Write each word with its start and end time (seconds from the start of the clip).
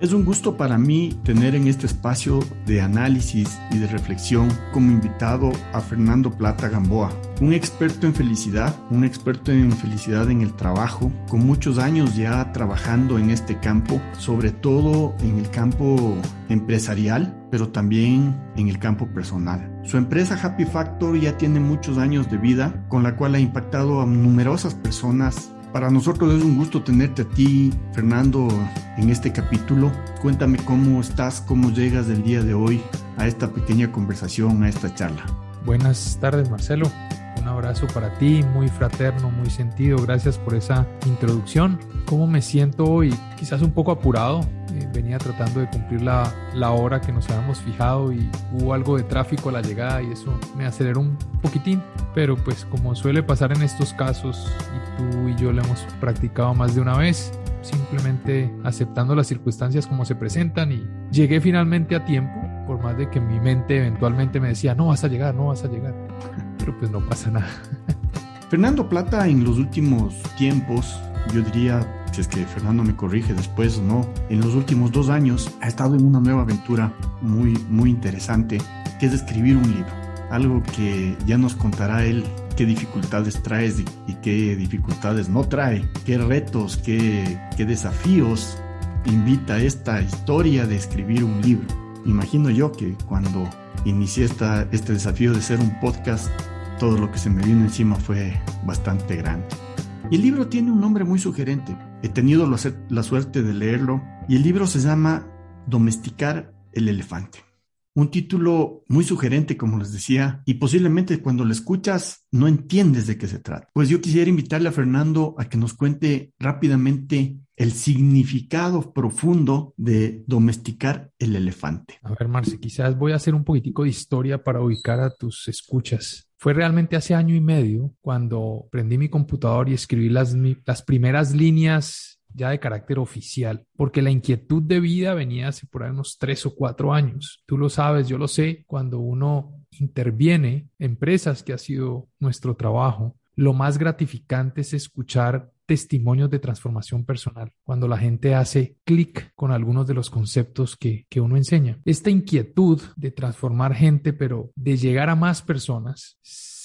Es 0.00 0.14
un 0.14 0.24
gusto 0.24 0.56
para 0.56 0.78
mí 0.78 1.14
tener 1.24 1.54
en 1.54 1.66
este 1.66 1.84
espacio 1.84 2.40
de 2.64 2.80
análisis 2.80 3.60
y 3.70 3.76
de 3.76 3.86
reflexión 3.86 4.48
como 4.72 4.90
invitado 4.90 5.52
a 5.74 5.80
Fernando 5.82 6.30
Plata 6.30 6.70
Gamboa, 6.70 7.10
un 7.42 7.52
experto 7.52 8.06
en 8.06 8.14
felicidad, 8.14 8.74
un 8.90 9.04
experto 9.04 9.52
en 9.52 9.70
felicidad 9.72 10.30
en 10.30 10.40
el 10.40 10.54
trabajo, 10.54 11.12
con 11.28 11.44
muchos 11.44 11.76
años 11.76 12.16
ya 12.16 12.50
trabajando 12.52 13.18
en 13.18 13.28
este 13.28 13.60
campo, 13.60 14.00
sobre 14.16 14.52
todo 14.52 15.14
en 15.20 15.38
el 15.38 15.50
campo 15.50 16.16
empresarial, 16.48 17.36
pero 17.50 17.68
también 17.68 18.34
en 18.56 18.68
el 18.68 18.78
campo 18.78 19.06
personal. 19.06 19.82
Su 19.84 19.98
empresa 19.98 20.38
Happy 20.42 20.64
Factor 20.64 21.20
ya 21.20 21.36
tiene 21.36 21.60
muchos 21.60 21.98
años 21.98 22.30
de 22.30 22.38
vida, 22.38 22.86
con 22.88 23.02
la 23.02 23.16
cual 23.16 23.34
ha 23.34 23.38
impactado 23.38 24.00
a 24.00 24.06
numerosas 24.06 24.74
personas 24.74 25.52
para 25.72 25.90
nosotros 25.90 26.34
es 26.34 26.42
un 26.42 26.56
gusto 26.56 26.82
tenerte 26.82 27.22
a 27.22 27.24
ti, 27.28 27.72
Fernando, 27.92 28.48
en 28.96 29.10
este 29.10 29.32
capítulo. 29.32 29.92
Cuéntame 30.20 30.58
cómo 30.58 31.00
estás, 31.00 31.40
cómo 31.40 31.70
llegas 31.70 32.08
del 32.08 32.22
día 32.22 32.42
de 32.42 32.54
hoy 32.54 32.82
a 33.16 33.26
esta 33.26 33.50
pequeña 33.50 33.92
conversación, 33.92 34.62
a 34.62 34.68
esta 34.68 34.94
charla. 34.94 35.24
Buenas 35.64 36.18
tardes, 36.20 36.50
Marcelo. 36.50 36.90
Un 37.40 37.48
abrazo 37.48 37.86
para 37.94 38.12
ti, 38.18 38.42
muy 38.54 38.68
fraterno, 38.68 39.30
muy 39.30 39.50
sentido. 39.50 39.98
Gracias 39.98 40.38
por 40.38 40.54
esa 40.54 40.86
introducción. 41.06 41.78
¿Cómo 42.06 42.26
me 42.26 42.42
siento 42.42 42.84
hoy? 42.84 43.14
Quizás 43.38 43.62
un 43.62 43.72
poco 43.72 43.92
apurado. 43.92 44.40
Eh, 44.72 44.88
venía 44.92 45.18
tratando 45.18 45.60
de 45.60 45.68
cumplir 45.68 46.02
la, 46.02 46.32
la, 46.54 46.70
hora 46.70 47.00
que 47.00 47.12
nos 47.12 47.28
habíamos 47.30 47.60
fijado 47.60 48.12
y 48.12 48.28
hubo 48.52 48.74
algo 48.74 48.96
de 48.96 49.02
tráfico 49.02 49.48
a 49.48 49.52
la 49.52 49.62
llegada 49.62 50.02
y 50.02 50.12
eso 50.12 50.38
me 50.56 50.66
aceleró 50.66 51.00
un 51.00 51.16
poquitín. 51.42 51.82
Pero 52.14 52.36
pues 52.36 52.64
como 52.64 52.94
suele 52.94 53.22
pasar 53.22 53.52
en 53.52 53.62
estos 53.62 53.92
casos 53.92 54.50
y 54.74 54.96
tú 54.96 55.28
y 55.28 55.36
yo 55.36 55.52
lo 55.52 55.62
hemos 55.62 55.80
practicado 56.00 56.54
más 56.54 56.74
de 56.74 56.80
una 56.80 56.96
vez, 56.96 57.32
simplemente 57.62 58.52
aceptando 58.64 59.14
las 59.14 59.26
circunstancias 59.26 59.86
como 59.86 60.04
se 60.04 60.14
presentan 60.14 60.72
y 60.72 60.86
llegué 61.10 61.40
finalmente 61.40 61.96
a 61.96 62.04
tiempo, 62.04 62.40
por 62.66 62.82
más 62.82 62.96
de 62.96 63.10
que 63.10 63.20
mi 63.20 63.40
mente 63.40 63.78
eventualmente 63.78 64.40
me 64.40 64.48
decía, 64.48 64.74
no 64.74 64.86
vas 64.86 65.04
a 65.04 65.08
llegar, 65.08 65.34
no 65.34 65.46
vas 65.46 65.64
a 65.64 65.68
llegar 65.68 65.94
pero 66.60 66.76
pues 66.78 66.90
no 66.90 67.00
pasa 67.00 67.30
nada. 67.30 67.48
Fernando 68.50 68.88
Plata 68.88 69.26
en 69.26 69.44
los 69.44 69.56
últimos 69.58 70.14
tiempos, 70.36 71.00
yo 71.32 71.40
diría, 71.42 71.99
que 72.28 72.44
Fernando 72.46 72.82
me 72.82 72.96
corrige 72.96 73.34
después 73.34 73.80
no, 73.80 74.08
en 74.28 74.40
los 74.40 74.54
últimos 74.54 74.92
dos 74.92 75.08
años 75.08 75.50
ha 75.60 75.68
estado 75.68 75.94
en 75.94 76.04
una 76.04 76.20
nueva 76.20 76.42
aventura 76.42 76.92
muy, 77.20 77.52
muy 77.68 77.90
interesante, 77.90 78.58
que 78.98 79.06
es 79.06 79.12
escribir 79.12 79.56
un 79.56 79.70
libro. 79.70 79.90
Algo 80.30 80.62
que 80.76 81.16
ya 81.26 81.38
nos 81.38 81.54
contará 81.54 82.04
él 82.04 82.24
qué 82.56 82.66
dificultades 82.66 83.42
traes 83.42 83.82
y, 84.06 84.14
qué 84.16 84.54
dificultades 84.54 85.28
no 85.28 85.44
trae, 85.44 85.88
qué 86.04 86.18
retos, 86.18 86.76
qué, 86.76 87.40
qué 87.56 87.64
desafíos 87.64 88.58
invita 89.06 89.58
esta 89.58 90.02
historia 90.02 90.66
de 90.66 90.76
escribir 90.76 91.24
un 91.24 91.40
libro. 91.40 91.66
Imagino 92.04 92.50
yo 92.50 92.70
que 92.70 92.96
cuando 93.08 93.48
inicié 93.84 94.24
esta, 94.24 94.68
este 94.72 94.92
desafío 94.92 95.32
de 95.32 95.40
ser 95.40 95.58
un 95.58 95.78
podcast, 95.80 96.30
todo 96.78 96.98
lo 96.98 97.10
que 97.10 97.18
se 97.18 97.30
me 97.30 97.42
vino 97.42 97.62
encima 97.62 97.96
fue 97.96 98.38
bastante 98.64 99.16
grande. 99.16 99.46
Y 100.10 100.16
el 100.16 100.22
libro 100.22 100.48
tiene 100.48 100.70
un 100.70 100.80
nombre 100.80 101.04
muy 101.04 101.18
sugerente. 101.18 101.74
He 102.02 102.08
tenido 102.08 102.48
la 102.48 103.02
suerte 103.02 103.42
de 103.42 103.52
leerlo 103.52 104.02
y 104.26 104.36
el 104.36 104.42
libro 104.42 104.66
se 104.66 104.78
llama 104.78 105.30
Domesticar 105.66 106.54
el 106.72 106.88
elefante. 106.88 107.40
Un 107.94 108.10
título 108.10 108.84
muy 108.88 109.04
sugerente, 109.04 109.56
como 109.56 109.76
les 109.76 109.92
decía, 109.92 110.42
y 110.46 110.54
posiblemente 110.54 111.20
cuando 111.20 111.44
lo 111.44 111.52
escuchas 111.52 112.26
no 112.30 112.48
entiendes 112.48 113.06
de 113.06 113.18
qué 113.18 113.26
se 113.26 113.40
trata. 113.40 113.68
Pues 113.74 113.90
yo 113.90 114.00
quisiera 114.00 114.30
invitarle 114.30 114.68
a 114.70 114.72
Fernando 114.72 115.34
a 115.36 115.48
que 115.48 115.58
nos 115.58 115.74
cuente 115.74 116.32
rápidamente 116.38 117.36
el 117.56 117.72
significado 117.72 118.94
profundo 118.94 119.74
de 119.76 120.24
domesticar 120.26 121.12
el 121.18 121.36
elefante. 121.36 121.98
A 122.02 122.14
ver, 122.14 122.28
Marce, 122.28 122.58
quizás 122.58 122.96
voy 122.96 123.12
a 123.12 123.16
hacer 123.16 123.34
un 123.34 123.44
poquitico 123.44 123.82
de 123.82 123.90
historia 123.90 124.42
para 124.42 124.62
ubicar 124.62 125.00
a 125.00 125.10
tus 125.14 125.48
escuchas. 125.48 126.29
Fue 126.40 126.54
realmente 126.54 126.96
hace 126.96 127.14
año 127.14 127.34
y 127.34 127.40
medio 127.42 127.92
cuando 128.00 128.66
prendí 128.70 128.96
mi 128.96 129.10
computador 129.10 129.68
y 129.68 129.74
escribí 129.74 130.08
las, 130.08 130.34
las 130.64 130.80
primeras 130.80 131.34
líneas 131.34 132.18
ya 132.32 132.48
de 132.48 132.58
carácter 132.58 132.98
oficial, 132.98 133.66
porque 133.76 134.00
la 134.00 134.10
inquietud 134.10 134.62
de 134.62 134.80
vida 134.80 135.12
venía 135.12 135.48
hace 135.48 135.66
por 135.66 135.82
ahí 135.82 135.90
unos 135.90 136.16
tres 136.16 136.46
o 136.46 136.54
cuatro 136.54 136.94
años. 136.94 137.44
Tú 137.44 137.58
lo 137.58 137.68
sabes, 137.68 138.08
yo 138.08 138.16
lo 138.16 138.26
sé, 138.26 138.64
cuando 138.66 139.00
uno 139.00 139.66
interviene, 139.72 140.70
empresas 140.78 141.42
que 141.42 141.52
ha 141.52 141.58
sido 141.58 142.08
nuestro 142.18 142.56
trabajo, 142.56 143.18
lo 143.34 143.52
más 143.52 143.76
gratificante 143.76 144.62
es 144.62 144.72
escuchar 144.72 145.50
testimonios 145.70 146.28
de 146.30 146.40
transformación 146.40 147.04
personal, 147.04 147.52
cuando 147.62 147.86
la 147.86 147.96
gente 147.96 148.34
hace 148.34 148.74
clic 148.82 149.30
con 149.36 149.52
algunos 149.52 149.86
de 149.86 149.94
los 149.94 150.10
conceptos 150.10 150.76
que, 150.76 151.06
que 151.08 151.20
uno 151.20 151.36
enseña. 151.36 151.78
Esta 151.84 152.10
inquietud 152.10 152.82
de 152.96 153.12
transformar 153.12 153.76
gente, 153.76 154.12
pero 154.12 154.50
de 154.56 154.76
llegar 154.76 155.08
a 155.08 155.14
más 155.14 155.42
personas, 155.42 156.18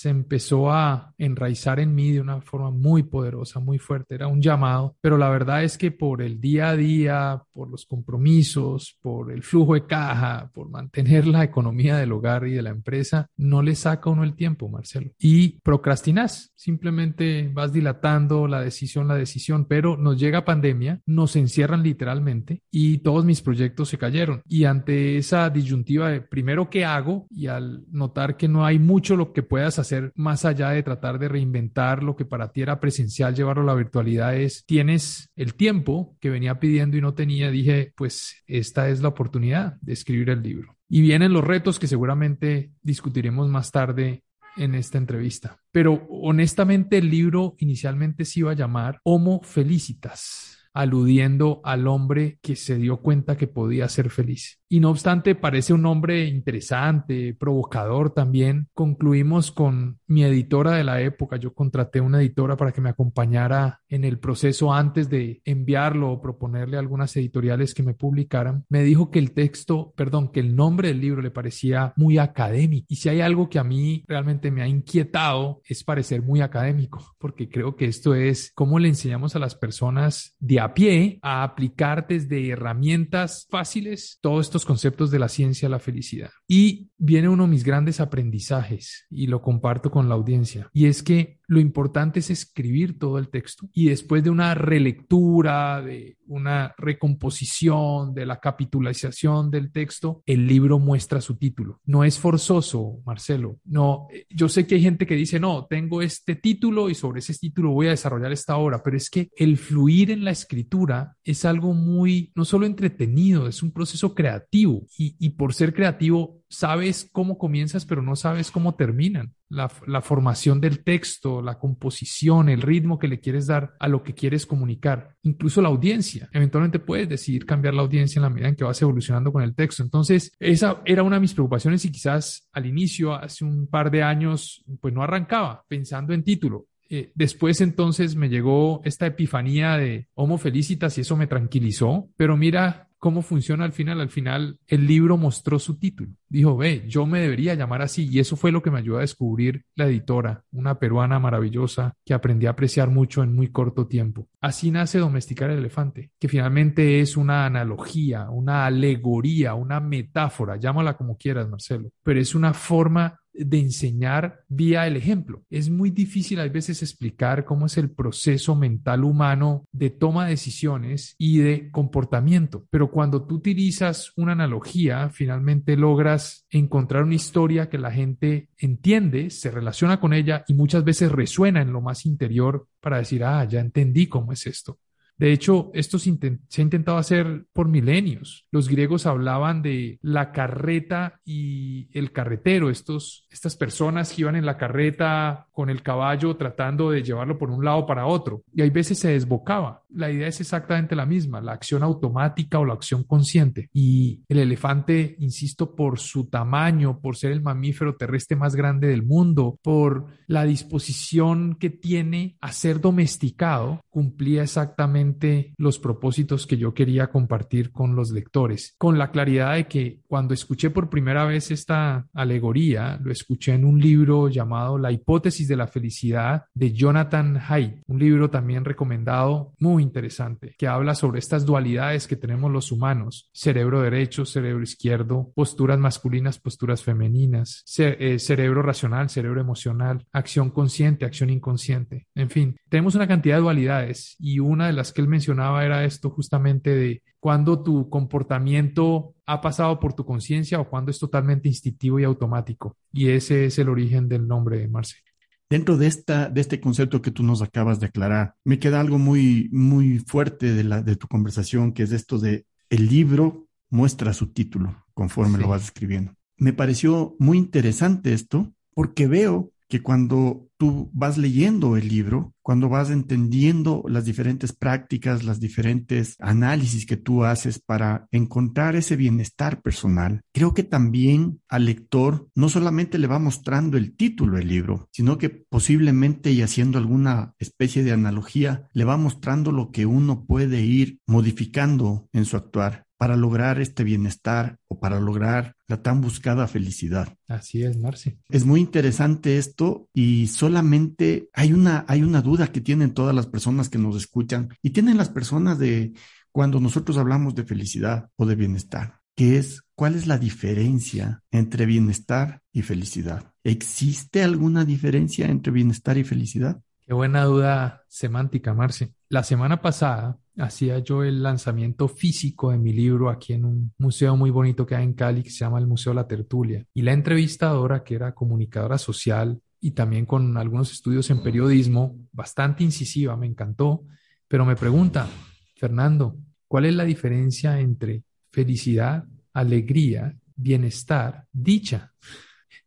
se 0.06 0.12
empezó 0.12 0.72
a 0.72 1.16
enraizar 1.18 1.80
en 1.80 1.96
mí 1.96 2.12
de 2.12 2.22
una 2.22 2.40
forma 2.40 2.70
muy 2.70 3.02
poderosa, 3.02 3.60
muy 3.60 3.80
fuerte. 3.80 4.14
Era 4.14 4.28
un 4.28 4.40
llamado, 4.40 4.96
pero 5.02 5.18
la 5.18 5.30
verdad 5.30 5.64
es 5.64 5.80
que 5.80 5.90
por 5.90 6.22
el 6.22 6.40
día 6.40 6.70
a 6.70 6.76
día, 6.76 7.42
por 7.52 7.72
los 7.72 7.88
compromisos, 7.88 9.00
por 9.02 9.32
el 9.32 9.42
flujo 9.42 9.74
de 9.74 9.88
caja, 9.88 10.52
por 10.54 10.70
mantener 10.70 11.26
la 11.26 11.44
economía 11.44 11.98
del 11.98 12.12
hogar 12.12 12.46
y 12.46 12.52
de 12.52 12.62
la 12.62 12.70
empresa, 12.70 13.26
no 13.36 13.64
le 13.64 13.74
saca 13.74 14.12
uno 14.12 14.24
el 14.24 14.36
tiempo, 14.36 14.70
Marcelo. 14.70 15.10
Y 15.18 15.60
procrastinas, 15.62 16.52
simplemente 16.56 17.50
vas 17.52 17.74
dilatando 17.74 18.48
la 18.48 18.62
decisión, 18.62 19.08
la 19.08 19.16
decisión, 19.16 19.66
pero 19.66 19.98
nos 19.98 20.20
llega 20.20 20.46
pandemia, 20.46 21.02
nos 21.08 21.36
encierran 21.36 21.82
literalmente 21.82 22.62
y 22.70 23.00
todos 23.00 23.26
mis 23.26 23.42
proyectos 23.42 23.90
se 23.90 23.98
cayeron. 23.98 24.44
Y 24.48 24.66
ante 24.66 25.18
esa 25.18 25.50
disyuntiva 25.50 26.10
de 26.10 26.22
primero 26.22 26.70
qué 26.70 26.86
hago 26.86 27.26
y 27.32 27.48
al 27.48 27.86
notar 27.90 28.38
que 28.38 28.48
no 28.48 28.64
hay 28.68 28.78
mucho 28.78 29.16
lo 29.16 29.34
que 29.34 29.42
puedas 29.42 29.80
hacer, 29.80 29.95
más 30.16 30.46
allá 30.46 30.70
de 30.70 30.84
tratar 30.84 31.20
de 31.20 31.28
reinventar 31.28 32.04
lo 32.04 32.16
que 32.16 32.26
para 32.26 32.52
ti 32.52 32.62
era 32.62 32.80
presencial, 32.80 33.36
llevarlo 33.36 33.64
a 33.64 33.68
la 33.68 33.76
virtualidad, 33.76 34.36
es 34.36 34.64
tienes 34.66 35.30
el 35.36 35.56
tiempo 35.56 36.16
que 36.20 36.30
venía 36.30 36.60
pidiendo 36.60 36.98
y 36.98 37.02
no 37.02 37.14
tenía, 37.14 37.52
dije, 37.52 37.94
pues 37.96 38.44
esta 38.48 38.90
es 38.90 39.02
la 39.02 39.10
oportunidad 39.10 39.78
de 39.82 39.94
escribir 39.94 40.30
el 40.30 40.42
libro. 40.42 40.76
Y 40.88 41.02
vienen 41.02 41.34
los 41.34 41.44
retos 41.44 41.80
que 41.80 41.88
seguramente 41.88 42.72
discutiremos 42.82 43.50
más 43.50 43.72
tarde 43.72 44.24
en 44.58 44.76
esta 44.76 44.98
entrevista. 44.98 45.58
Pero 45.72 46.06
honestamente 46.10 46.98
el 46.98 47.10
libro 47.10 47.56
inicialmente 47.60 48.26
se 48.26 48.42
iba 48.42 48.52
a 48.52 48.56
llamar 48.56 49.00
Homo 49.04 49.42
Felicitas 49.44 50.56
aludiendo 50.76 51.62
al 51.64 51.88
hombre 51.88 52.38
que 52.42 52.58
se 52.58 52.76
dio 52.76 52.98
cuenta 52.98 53.38
que 53.38 53.48
podía 53.48 53.88
ser 53.88 54.10
feliz. 54.10 54.60
Y 54.75 54.81
no 54.81 54.90
obstante, 54.90 55.36
parece 55.36 55.72
un 55.72 55.84
nombre 55.84 56.25
interesante, 56.25 57.34
provocador 57.34 58.09
también. 58.09 58.68
Concluimos 58.74 59.50
con 59.53 60.02
mi 60.06 60.25
editora 60.25 60.74
de 60.74 60.84
la 60.84 61.00
época. 61.00 61.38
Yo 61.38 61.53
contraté 61.53 62.02
una 62.02 62.19
editora 62.19 62.58
para 62.58 62.74
que 62.74 62.81
me 62.81 62.90
acompañara 62.90 63.80
en 63.88 64.03
el 64.03 64.19
proceso 64.19 64.74
antes 64.74 65.09
de 65.09 65.41
enviarlo 65.46 66.12
o 66.12 66.22
proponerle 66.22 66.78
algunas 66.78 67.16
editoriales 67.16 67.74
que 67.74 67.84
me 67.84 67.94
publicaran. 67.94 68.66
Me 68.68 68.84
dijo 68.84 69.12
que 69.12 69.19
el 69.19 69.31
texto, 69.31 69.94
perdón, 69.96 70.30
que 70.34 70.41
el 70.41 70.58
nombre 70.58 70.90
del 70.90 71.00
libro 71.00 71.22
le 71.22 71.31
parecía 71.31 71.94
muy 71.96 72.18
académico. 72.18 72.88
Y 72.90 72.97
si 72.97 73.08
hay 73.08 73.22
algo 73.22 73.47
que 73.47 73.59
a 73.59 73.64
mí 73.64 74.03
realmente 74.09 74.52
me 74.52 74.62
ha 74.62 74.68
inquietado 74.68 75.62
es 75.64 75.85
parecer 75.85 76.22
muy 76.22 76.41
académico, 76.41 77.16
porque 77.18 77.47
creo 77.47 77.78
que 77.78 77.85
esto 77.85 78.14
es 78.14 78.52
cómo 78.53 78.78
le 78.78 78.90
enseñamos 78.90 79.38
a 79.38 79.40
las 79.40 79.56
personas 79.56 80.35
de 80.40 80.59
a 80.59 80.74
pie 80.74 81.19
a 81.22 81.44
aplicar 81.44 82.08
desde 82.09 82.50
herramientas 82.50 83.47
fáciles 83.50 84.19
todos 84.19 84.47
estos 84.47 84.65
conceptos 84.66 85.12
de 85.12 85.20
la 85.20 85.30
ciencia 85.30 85.68
a 85.68 85.72
la 85.72 85.80
felicidad. 85.80 86.31
Y 86.48 86.90
viene 86.98 87.30
uno 87.30 87.44
de 87.44 87.50
mis 87.50 87.64
grandes 87.64 88.00
aprendizajes 88.00 89.06
y 89.09 89.28
lo 89.28 89.42
comparto 89.42 89.92
con 89.92 90.09
la 90.09 90.16
audiencia. 90.16 90.70
Y 90.74 90.88
es 90.88 91.03
que 91.03 91.40
lo 91.48 91.60
importante 91.60 92.20
es 92.20 92.30
escribir 92.30 92.98
todo 92.98 93.18
el 93.18 93.30
texto 93.30 93.70
y 93.74 93.90
después 93.90 94.24
de 94.24 94.30
una 94.30 94.54
relectura, 94.54 95.82
de 95.82 96.18
una 96.28 96.74
recomposición, 96.78 98.14
de 98.14 98.26
la 98.26 98.40
capitalización 98.40 99.52
del 99.52 99.72
texto, 99.72 100.24
el 100.26 100.47
libro 100.47 100.80
muestra 100.80 101.22
su 101.22 101.38
título. 101.38 101.82
No 101.86 102.03
es 102.03 102.20
forzoso, 102.20 103.00
Marcelo. 103.06 103.58
No, 103.66 104.08
yo 104.30 104.50
sé 104.50 104.66
que 104.66 104.76
hay 104.76 104.82
gente 104.82 105.06
que 105.06 105.16
dice, 105.16 105.40
no, 105.40 105.66
tengo 105.66 106.02
este 106.02 106.36
título 106.36 106.90
y 106.90 106.96
sobre 106.96 107.20
ese 107.20 107.34
título 107.34 107.72
voy 107.72 107.88
a 107.88 107.91
desarrollar 107.91 108.32
esta 108.32 108.58
obra, 108.58 108.82
pero 108.84 108.98
es 108.98 109.09
que 109.09 109.30
el 109.38 109.58
fluir 109.58 110.12
en 110.12 110.24
la 110.24 110.32
escritura 110.32 111.16
es 111.24 111.46
algo 111.46 111.74
muy, 111.74 112.32
no 112.36 112.46
solo 112.46 112.66
entretenido, 112.66 113.48
es 113.48 113.62
un 113.64 113.72
proceso 113.72 114.14
creativo 114.14 114.86
y, 114.98 115.16
y 115.20 115.32
por 115.32 115.53
ser 115.53 115.74
creativo 115.74 116.45
sabes 116.50 117.09
cómo 117.12 117.38
comienzas, 117.38 117.86
pero 117.86 118.02
no 118.02 118.16
sabes 118.16 118.52
cómo 118.52 118.76
terminan. 118.76 119.34
La, 119.47 119.70
formación 120.02 120.59
del 120.59 120.84
texto, 120.84 121.42
la 121.42 121.59
composición, 121.59 122.50
el 122.50 122.62
ritmo 122.62 123.00
que 123.00 123.08
le 123.08 123.20
quieres 123.20 123.47
dar 123.47 123.76
a 123.80 123.88
lo 123.88 124.03
que 124.03 124.14
quieres 124.14 124.46
comunicar, 124.46 125.16
incluso 125.22 125.62
la 125.62 125.70
audiencia. 125.70 126.30
Eventualmente 126.34 126.80
puedes 126.80 127.08
decidir 127.08 127.46
cambiar 127.46 127.74
la 127.74 127.84
audiencia 127.84 128.20
en 128.20 128.24
la 128.24 128.30
medida 128.30 128.50
en 128.50 128.56
que 128.56 128.64
vas 128.64 128.82
evolucionando 128.82 129.32
con 129.32 129.44
el 129.44 129.56
texto. 129.56 129.84
Entonces, 129.84 130.32
esa 130.40 130.82
era 130.86 131.03
una 131.03 131.18
de 131.18 131.22
mis 131.22 131.34
preocupaciones 131.34 131.86
y 131.86 131.92
quizás 131.92 132.50
al 132.52 132.66
inicio, 132.66 133.14
hace 133.14 133.46
un 133.46 133.68
par 133.68 133.91
de 133.91 134.03
años, 134.03 134.64
pues 134.82 134.94
no 134.94 135.03
arrancaba 135.03 135.64
pensando 135.68 136.14
en 136.14 136.24
título 136.24 136.68
eh, 136.90 137.11
después 137.16 137.61
entonces 137.61 138.16
me 138.16 138.29
llegó 138.29 138.82
esta 138.84 139.05
epifanía 139.08 139.78
de 139.78 140.08
Homo 140.14 140.37
Felicitas 140.37 140.97
y 140.97 141.02
eso 141.02 141.16
me 141.17 141.28
tranquilizó, 141.28 142.09
pero 142.16 142.37
mira 142.37 142.90
cómo 143.05 143.22
funciona 143.22 143.66
al 143.66 143.72
final. 143.72 144.02
Al 144.02 144.09
final 144.09 144.58
el 144.66 144.87
libro 144.87 145.16
mostró 145.16 145.59
su 145.59 145.78
título. 145.78 146.09
Dijo, 146.28 146.58
ve, 146.58 146.85
yo 146.87 147.05
me 147.05 147.20
debería 147.20 147.53
llamar 147.53 147.84
así 147.84 148.09
y 148.09 148.17
eso 148.17 148.35
fue 148.35 148.52
lo 148.52 148.64
que 148.64 148.72
me 148.72 148.79
ayudó 148.79 148.97
a 148.97 149.02
descubrir 149.02 149.64
la 149.76 149.85
editora, 149.85 150.43
una 150.52 150.79
peruana 150.79 151.20
maravillosa 151.20 151.93
que 152.03 152.16
aprendí 152.16 152.47
a 152.47 152.52
apreciar 152.52 152.90
mucho 152.90 153.22
en 153.22 153.35
muy 153.35 153.49
corto 153.49 153.85
tiempo. 153.85 154.28
Así 154.41 154.72
nace 154.72 154.97
Domesticar 154.97 155.52
el 155.52 155.59
Elefante, 155.59 156.09
que 156.20 156.28
finalmente 156.28 156.99
es 156.99 157.16
una 157.16 157.46
analogía, 157.46 158.31
una 158.31 158.66
alegoría, 158.66 159.53
una 159.53 159.79
metáfora, 159.79 160.58
llámala 160.58 160.97
como 160.97 161.16
quieras, 161.16 161.47
Marcelo, 161.47 161.91
pero 162.02 162.20
es 162.20 162.34
una 162.34 162.55
forma 162.55 163.20
de 163.37 163.59
enseñar 163.59 164.43
vía 164.47 164.87
el 164.87 164.96
ejemplo. 164.96 165.43
Es 165.49 165.70
muy 165.70 165.91
difícil 165.91 166.40
a 166.40 166.47
veces 166.47 166.82
explicar 166.82 167.46
cómo 167.46 167.66
es 167.66 167.78
el 167.78 167.91
proceso 167.91 168.55
mental 168.55 169.03
humano 169.03 169.66
de 169.72 169.90
toma 169.90 170.26
de 170.26 170.32
decisiones 170.32 171.16
y 171.17 171.40
de 171.40 171.72
comportamiento, 171.72 172.66
pero 172.70 172.91
cuando 172.91 173.26
tú 173.26 173.35
utilizas 173.35 174.11
una 174.16 174.34
analogía, 174.34 175.09
finalmente 175.09 175.76
logras 175.76 176.46
encontrar 176.49 177.03
una 177.03 177.16
historia 177.16 177.70
que 177.70 177.78
la 177.78 177.91
gente 177.91 178.49
entiende, 178.58 179.29
se 179.29 179.52
relaciona 179.52 179.99
con 179.99 180.14
ella 180.14 180.43
y 180.47 180.53
muchas 180.53 180.84
veces 180.84 181.11
resuena 181.11 181.61
en 181.61 181.73
lo 181.73 181.81
más 181.81 182.05
interior 182.05 182.67
para 182.79 182.97
decir, 182.97 183.23
ah, 183.23 183.43
ya 183.46 183.59
entendí 183.59 184.08
cómo 184.08 184.31
es 184.31 184.46
esto. 184.47 184.79
De 185.17 185.32
hecho, 185.32 185.72
esto 185.73 185.97
se, 185.97 186.09
ha 186.09 186.62
intentado 186.62 186.97
hacer 186.97 187.46
por 187.53 187.70
milenios. 187.70 188.46
Los 188.52 188.67
griegos 188.67 189.06
hablaban 189.06 189.62
de 189.62 189.97
la 190.02 190.32
carreta 190.32 191.22
y 191.23 191.88
el 191.97 192.12
carretero, 192.12 192.70
estos, 192.70 193.26
estas 193.32 193.56
personas 193.56 194.12
que 194.12 194.22
iban 194.22 194.35
en 194.35 194.46
la 194.46 194.58
carreta 194.58 195.47
con 195.52 195.70
el 195.70 195.82
caballo 195.82 196.35
tratando 196.35 196.91
de 196.91 197.03
llevarlo 197.03 197.38
por 197.38 197.50
un 197.50 197.64
lado 197.64 197.85
para 197.85 198.08
otro. 198.08 198.44
Y 198.53 198.62
hay 198.62 198.70
veces 198.70 199.00
se 199.00 199.12
desbocaba. 199.12 199.84
La 199.96 200.12
idea 200.12 200.28
es 200.28 200.42
exactamente 200.42 200.96
la 200.96 201.06
misma, 201.06 201.42
la 201.42 201.53
acción 201.53 201.84
automática 201.84 202.59
o 202.59 202.66
la 202.66 202.74
acción 202.74 203.03
consciente. 203.03 203.70
Y 203.74 204.24
el 204.28 204.40
elefante, 204.40 205.16
insisto, 205.20 205.76
por 205.76 206.00
su 206.00 206.26
tamaño, 206.30 207.00
por 207.00 207.16
ser 207.16 207.32
el 207.32 207.42
mamífero 207.42 207.96
terrestre 207.96 208.36
más 208.36 208.56
grande 208.56 208.88
del 208.88 209.03
mundo, 209.03 209.58
por 209.64 210.08
la 210.28 210.44
disposición 210.44 211.56
que 211.56 211.70
tiene 211.70 212.38
a 212.42 212.52
ser 212.52 212.82
domesticado, 212.82 213.82
cumplía 213.90 214.44
exactamente 214.44 215.53
los 215.58 215.80
propósitos 215.80 216.46
que 216.46 216.58
yo 216.58 216.74
quería 216.74 217.08
compartir 217.08 217.72
con 217.72 217.96
los 217.96 218.12
lectores, 218.12 218.76
con 218.78 218.98
la 218.98 219.12
claridad 219.12 219.56
de 219.56 219.68
que 219.68 220.02
cuando 220.08 220.34
escuché 220.34 220.70
por 220.70 220.90
primera 220.90 221.26
vez 221.26 221.52
esta 221.52 222.08
alegoría, 222.14 223.00
lo 223.02 223.12
escuché 223.12 223.53
en 223.53 223.66
un 223.66 223.80
libro 223.80 224.28
llamado 224.28 224.78
La 224.78 224.91
hipótesis 224.91 225.48
de 225.48 225.56
la 225.56 225.68
felicidad 225.68 226.44
de 226.53 226.74
Jonathan 226.74 227.40
Haidt, 227.48 227.82
un 227.88 228.00
libro 228.00 228.30
también 228.30 228.66
recomendado 228.66 229.53
muy 229.59 229.84
interesante, 229.85 230.55
que 230.58 230.67
habla 230.67 230.96
sobre 230.96 231.20
estas 231.20 231.46
dualidades 231.46 232.08
que 232.08 232.16
tenemos 232.16 232.52
los 232.52 232.72
humanos, 232.72 233.29
cerebro 233.34 233.82
derecho, 233.82 234.26
cerebro 234.26 234.64
izquierdo, 234.64 235.32
posturas 235.35 235.79
masculinas, 235.79 236.40
posturas 236.40 236.84
femeninas, 236.84 237.64
eh, 237.78 238.20
cerebro 238.20 238.61
racional, 238.61 239.09
cerebro 239.09 239.40
emocional, 239.40 240.05
acción 240.11 240.49
consciente, 240.49 241.05
acción 241.05 241.29
inconsciente, 241.29 242.08
en 242.16 242.29
fin, 242.29 242.58
tenemos 242.70 242.96
una 242.96 243.08
cantidad 243.08 243.35
de 243.35 243.41
dualidades 243.41 244.16
y 244.20 244.40
una 244.40 244.67
de 244.67 244.73
las 244.73 244.91
que 244.91 245.02
él 245.02 245.08
mencionaba 245.08 245.66
era 245.66 245.85
esto 245.85 246.09
justamente 246.09 246.76
de 246.76 247.03
cuando 247.20 247.64
tu 247.64 247.90
comportamiento 247.90 249.16
ha 249.26 249.41
pasado 249.41 249.79
por 249.79 249.93
tu 249.93 250.05
conciencia 250.05 250.59
o 250.59 250.70
cuando 250.70 250.91
es 250.91 250.99
totalmente 250.99 251.47
instintivo 251.47 251.99
y 251.99 252.03
automático. 252.03 252.78
Y 252.93 253.09
ese 253.09 253.46
es 253.46 253.58
el 253.58 253.70
origen 253.70 254.08
del 254.08 254.28
nombre 254.28 254.59
de 254.59 254.67
Marce. 254.67 254.97
Dentro 255.50 255.78
de, 255.78 255.88
esta, 255.88 256.30
de 256.30 256.42
este 256.42 256.60
concepto 256.60 257.01
que 257.01 257.12
tú 257.12 257.24
nos 257.24 257.42
acabas 257.42 257.80
de 257.80 257.88
aclarar, 257.88 258.36
me 258.44 258.60
queda 258.60 258.80
algo 258.80 258.98
muy, 258.98 259.50
muy 259.51 260.00
fuerte 260.00 260.53
de, 260.53 260.63
la, 260.63 260.82
de 260.82 260.96
tu 260.96 261.08
conversación, 261.08 261.72
que 261.72 261.84
es 261.84 261.92
esto 261.92 262.18
de 262.18 262.46
el 262.70 262.88
libro 262.88 263.48
muestra 263.70 264.13
su 264.13 264.27
título 264.27 264.86
conforme 264.94 265.38
lo 265.38 265.50
vas 265.50 265.65
escribiendo. 265.65 266.15
Me 266.38 266.53
pareció 266.53 267.15
muy 267.20 267.38
interesante 267.38 268.13
esto 268.13 268.53
porque 268.74 269.08
veo 269.08 269.51
que 269.67 269.82
cuando 269.82 270.48
tú 270.58 270.89
vas 270.94 271.17
leyendo 271.17 271.75
el 271.75 271.88
libro, 271.88 272.34
cuando 272.41 272.70
vas 272.70 272.89
entendiendo 272.89 273.84
las 273.88 274.06
diferentes 274.06 274.53
prácticas, 274.53 275.24
las 275.24 275.39
diferentes 275.39 276.15
análisis 276.20 276.86
que 276.86 276.98
tú 276.98 277.24
haces 277.24 277.60
para 277.60 278.08
encontrar 278.12 278.75
ese 278.75 278.96
bienestar 278.96 279.62
personal, 279.62 280.22
creo 280.34 280.53
que 280.53 280.63
también 280.63 281.41
al 281.50 281.65
lector 281.65 282.29
no 282.36 282.50
solamente 282.50 283.00
le 283.00 283.08
va 283.08 283.20
mostrando 283.20 283.77
el 283.77 283.96
título 283.96 284.38
del 284.38 284.48
libro, 284.48 284.88
sino 284.91 285.17
que 285.17 285.29
posiblemente 285.29 286.32
y 286.32 286.41
haciendo 286.41 286.77
alguna 286.77 287.34
especie 287.39 287.84
de 287.84 287.91
analogía, 287.91 288.67
le 288.74 288.86
va 288.86 288.98
mostrando 288.98 289.51
lo 289.51 289.72
que 289.72 289.86
uno 289.86 290.25
puede 290.25 290.62
ir 290.62 291.00
modificando 291.08 292.08
en 292.13 292.25
su 292.25 292.38
actuar 292.38 292.85
para 292.98 293.15
lograr 293.15 293.60
este 293.60 293.84
bienestar 293.84 294.58
o 294.68 294.80
para 294.80 295.00
lograr 295.00 295.56
la 295.68 295.82
tan 295.82 296.01
buscada 296.01 296.48
felicidad. 296.48 297.15
Así 297.27 297.63
es, 297.63 297.77
Marci. 297.77 298.18
Es 298.30 298.46
muy 298.46 298.62
interesante 298.62 299.38
esto 299.38 299.89
y 299.94 300.27
solamente 300.27 301.30
hay 301.34 301.53
una, 301.53 301.86
hay 301.88 302.03
una 302.03 302.22
duda 302.22 302.48
que 302.48 302.62
tienen 302.62 302.94
todas 302.94 303.15
las 303.15 303.27
personas 303.27 303.70
que 303.70 303.77
nos 303.77 303.96
escuchan 303.96 304.50
y 304.62 304.70
tienen 304.72 304.98
las 304.98 305.10
personas 305.10 305.60
de 305.60 305.94
cuando 306.32 306.60
nosotros 306.60 306.98
hablamos 306.98 307.34
de 307.36 307.46
felicidad 307.46 308.10
o 308.18 308.25
de 308.25 308.36
bienestar, 308.36 309.00
que 309.15 309.38
es 309.38 309.63
cuál 309.74 309.96
es 309.96 310.08
la 310.08 310.18
diferencia 310.18 311.24
entre 311.32 311.65
bienestar 311.65 312.41
y 312.51 312.62
felicidad. 312.62 313.32
¿Existe 313.44 314.24
alguna 314.24 314.65
diferencia 314.65 315.27
entre 315.27 315.51
bienestar 315.53 315.98
y 315.98 316.03
felicidad? 316.03 316.62
Qué 316.88 316.93
buena 316.93 317.24
duda 317.24 317.84
semántica, 317.88 318.53
Marci. 318.53 318.93
La 319.10 319.24
semana 319.24 319.60
pasada 319.60 320.20
hacía 320.38 320.77
yo 320.77 321.03
el 321.03 321.24
lanzamiento 321.24 321.88
físico 321.88 322.51
de 322.51 322.60
mi 322.60 322.74
libro 322.74 323.10
aquí 323.10 323.34
en 323.34 323.46
un 323.46 323.74
museo 323.79 324.15
muy 324.15 324.29
bonito 324.29 324.67
que 324.67 324.75
hay 324.75 324.84
en 324.84 324.93
Cali 324.93 325.24
que 325.24 325.32
se 325.32 325.39
llama 325.39 325.58
el 325.58 325.65
Museo 325.65 325.96
La 325.96 326.08
Tertulia. 326.08 326.63
Y 326.75 326.84
la 326.84 326.93
entrevistadora, 326.93 327.84
que 327.84 327.96
era 327.96 328.13
comunicadora 328.13 328.77
social 328.77 329.41
y 329.60 329.72
también 329.72 330.05
con 330.05 330.38
algunos 330.38 330.72
estudios 330.72 331.10
en 331.10 331.24
periodismo, 331.24 331.98
bastante 332.12 332.63
incisiva, 332.63 333.17
me 333.17 333.25
encantó, 333.25 333.86
pero 334.27 334.46
me 334.46 334.55
pregunta, 334.55 335.08
Fernando, 335.55 336.20
¿cuál 336.48 336.65
es 336.65 336.75
la 336.75 336.84
diferencia 336.84 337.60
entre 337.60 338.03
felicidad, 338.31 339.05
alegría, 339.34 340.15
bienestar, 340.36 341.25
dicha? 341.31 341.93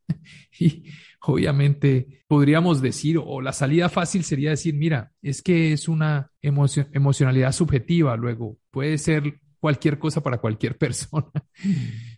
y 0.59 0.87
obviamente 1.29 2.23
podríamos 2.27 2.81
decir, 2.81 3.21
o 3.23 3.43
la 3.43 3.53
salida 3.53 3.91
fácil 3.91 4.25
sería 4.25 4.51
decir, 4.51 4.75
mira, 4.75 5.13
es 5.21 5.43
que 5.43 5.73
es 5.73 5.87
una 5.87 6.31
emocionalidad 6.41 7.53
subjetiva, 7.53 8.17
luego 8.17 8.57
puede 8.71 8.97
ser 8.97 9.39
cualquier 9.61 9.99
cosa 9.99 10.23
para 10.23 10.39
cualquier 10.39 10.79
persona. 10.79 11.31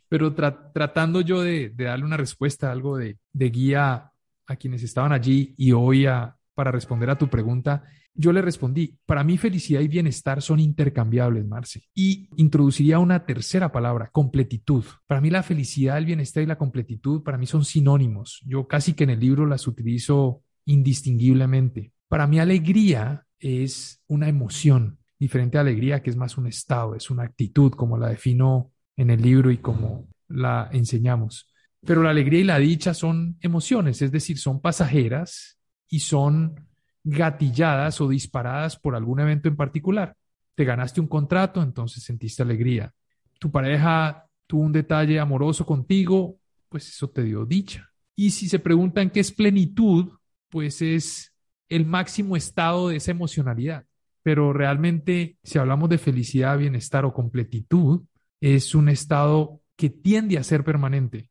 Pero 0.09 0.33
tratando 0.35 1.23
yo 1.23 1.43
de, 1.43 1.71
darle 1.71 2.05
una 2.05 2.17
respuesta, 2.17 2.71
algo 2.71 2.97
de, 2.97 3.19
de, 3.33 3.51
guía 3.51 4.13
a 4.47 4.57
quienes 4.57 4.85
estaban 4.85 5.13
allí 5.13 5.55
y 5.57 5.73
hoy 5.73 6.07
a, 6.07 6.37
para 6.55 6.71
responder 6.71 7.11
a 7.11 7.19
tu 7.19 7.29
pregunta, 7.29 7.83
yo 8.15 8.33
le 8.33 8.43
respondí, 8.43 8.99
para 9.07 9.25
mí 9.25 9.39
felicidad 9.39 9.81
y 9.81 9.89
bienestar 9.89 10.43
son 10.43 10.61
intercambiables, 10.61 11.47
Marce. 11.47 11.83
Y 11.95 12.29
introduciría 12.37 12.99
una 12.99 13.25
tercera 13.25 13.73
palabra, 13.73 14.11
completitud. 14.13 14.85
Para 15.07 15.21
mí 15.21 15.31
la 15.31 15.43
felicidad, 15.43 15.99
el 15.99 16.07
bienestar 16.07 16.43
y 16.43 16.47
la 16.47 16.59
completitud, 16.59 17.23
para 17.23 17.39
mí 17.39 17.47
son 17.47 17.65
sinónimos. 17.65 18.41
Yo 18.47 18.67
casi 18.67 18.95
que 18.95 19.05
en 19.05 19.11
el 19.11 19.21
libro 19.21 19.47
las 19.47 19.67
utilizo 19.67 20.43
indistinguiblemente. 20.67 21.93
Para 22.09 22.27
mí 22.27 22.39
alegría 22.39 23.27
es 23.39 24.03
una 24.07 24.29
emoción, 24.29 24.99
diferente 25.19 25.59
a 25.59 25.63
alegría 25.63 26.03
que 26.03 26.11
es 26.11 26.17
más 26.17 26.37
un 26.37 26.47
estado, 26.47 26.95
es 26.95 27.11
una 27.11 27.25
actitud, 27.25 27.73
como 27.73 27.97
la 27.97 28.09
defino 28.09 28.73
en 28.97 29.11
el 29.11 29.23
libro 29.23 29.51
y 29.51 29.59
como 29.59 30.09
la 30.29 30.69
enseñamos. 30.73 31.53
Pero 31.87 32.03
la 32.03 32.11
alegría 32.11 32.41
y 32.41 32.45
la 32.45 32.59
dicha 32.59 32.93
son 32.93 33.39
emociones, 33.41 34.03
es 34.03 34.13
decir, 34.13 34.39
son 34.39 34.61
pasajeras 34.61 35.59
y 35.89 36.01
son 36.01 36.70
gatilladas 37.05 38.01
o 38.01 38.09
disparadas 38.09 38.77
por 38.77 38.95
algún 38.95 39.21
evento 39.21 39.49
en 39.49 39.57
particular. 39.57 40.17
Te 40.55 40.65
ganaste 40.65 41.01
un 41.01 41.07
contrato, 41.07 41.63
entonces 41.63 42.03
sentiste 42.03 42.43
alegría. 42.43 42.93
Tu 43.39 43.51
pareja 43.51 44.27
tuvo 44.47 44.63
un 44.63 44.73
detalle 44.73 45.19
amoroso 45.19 45.65
contigo, 45.65 46.37
pues 46.69 46.89
eso 46.89 47.09
te 47.09 47.23
dio 47.23 47.47
dicha. 47.47 47.91
Y 48.17 48.31
si 48.31 48.49
se 48.49 48.59
preguntan 48.59 49.11
qué 49.11 49.21
es 49.21 49.33
plenitud, 49.33 50.13
pues 50.51 50.83
es 50.83 51.33
el 51.69 51.87
máximo 51.87 52.37
estado 52.37 52.89
de 52.89 52.97
esa 52.97 53.13
emocionalidad. 53.13 53.87
Pero 54.23 54.53
realmente, 54.53 55.39
si 55.43 55.59
hablamos 55.59 55.89
de 55.89 55.99
felicidad, 55.99 56.59
bienestar 56.59 57.05
o 57.05 57.15
completitud, 57.15 58.03
es 58.41 58.75
un 58.75 58.89
estado 58.89 59.61
que 59.77 59.89
tiende 59.89 60.37
a 60.37 60.43
ser 60.43 60.63
permanente. 60.65 61.31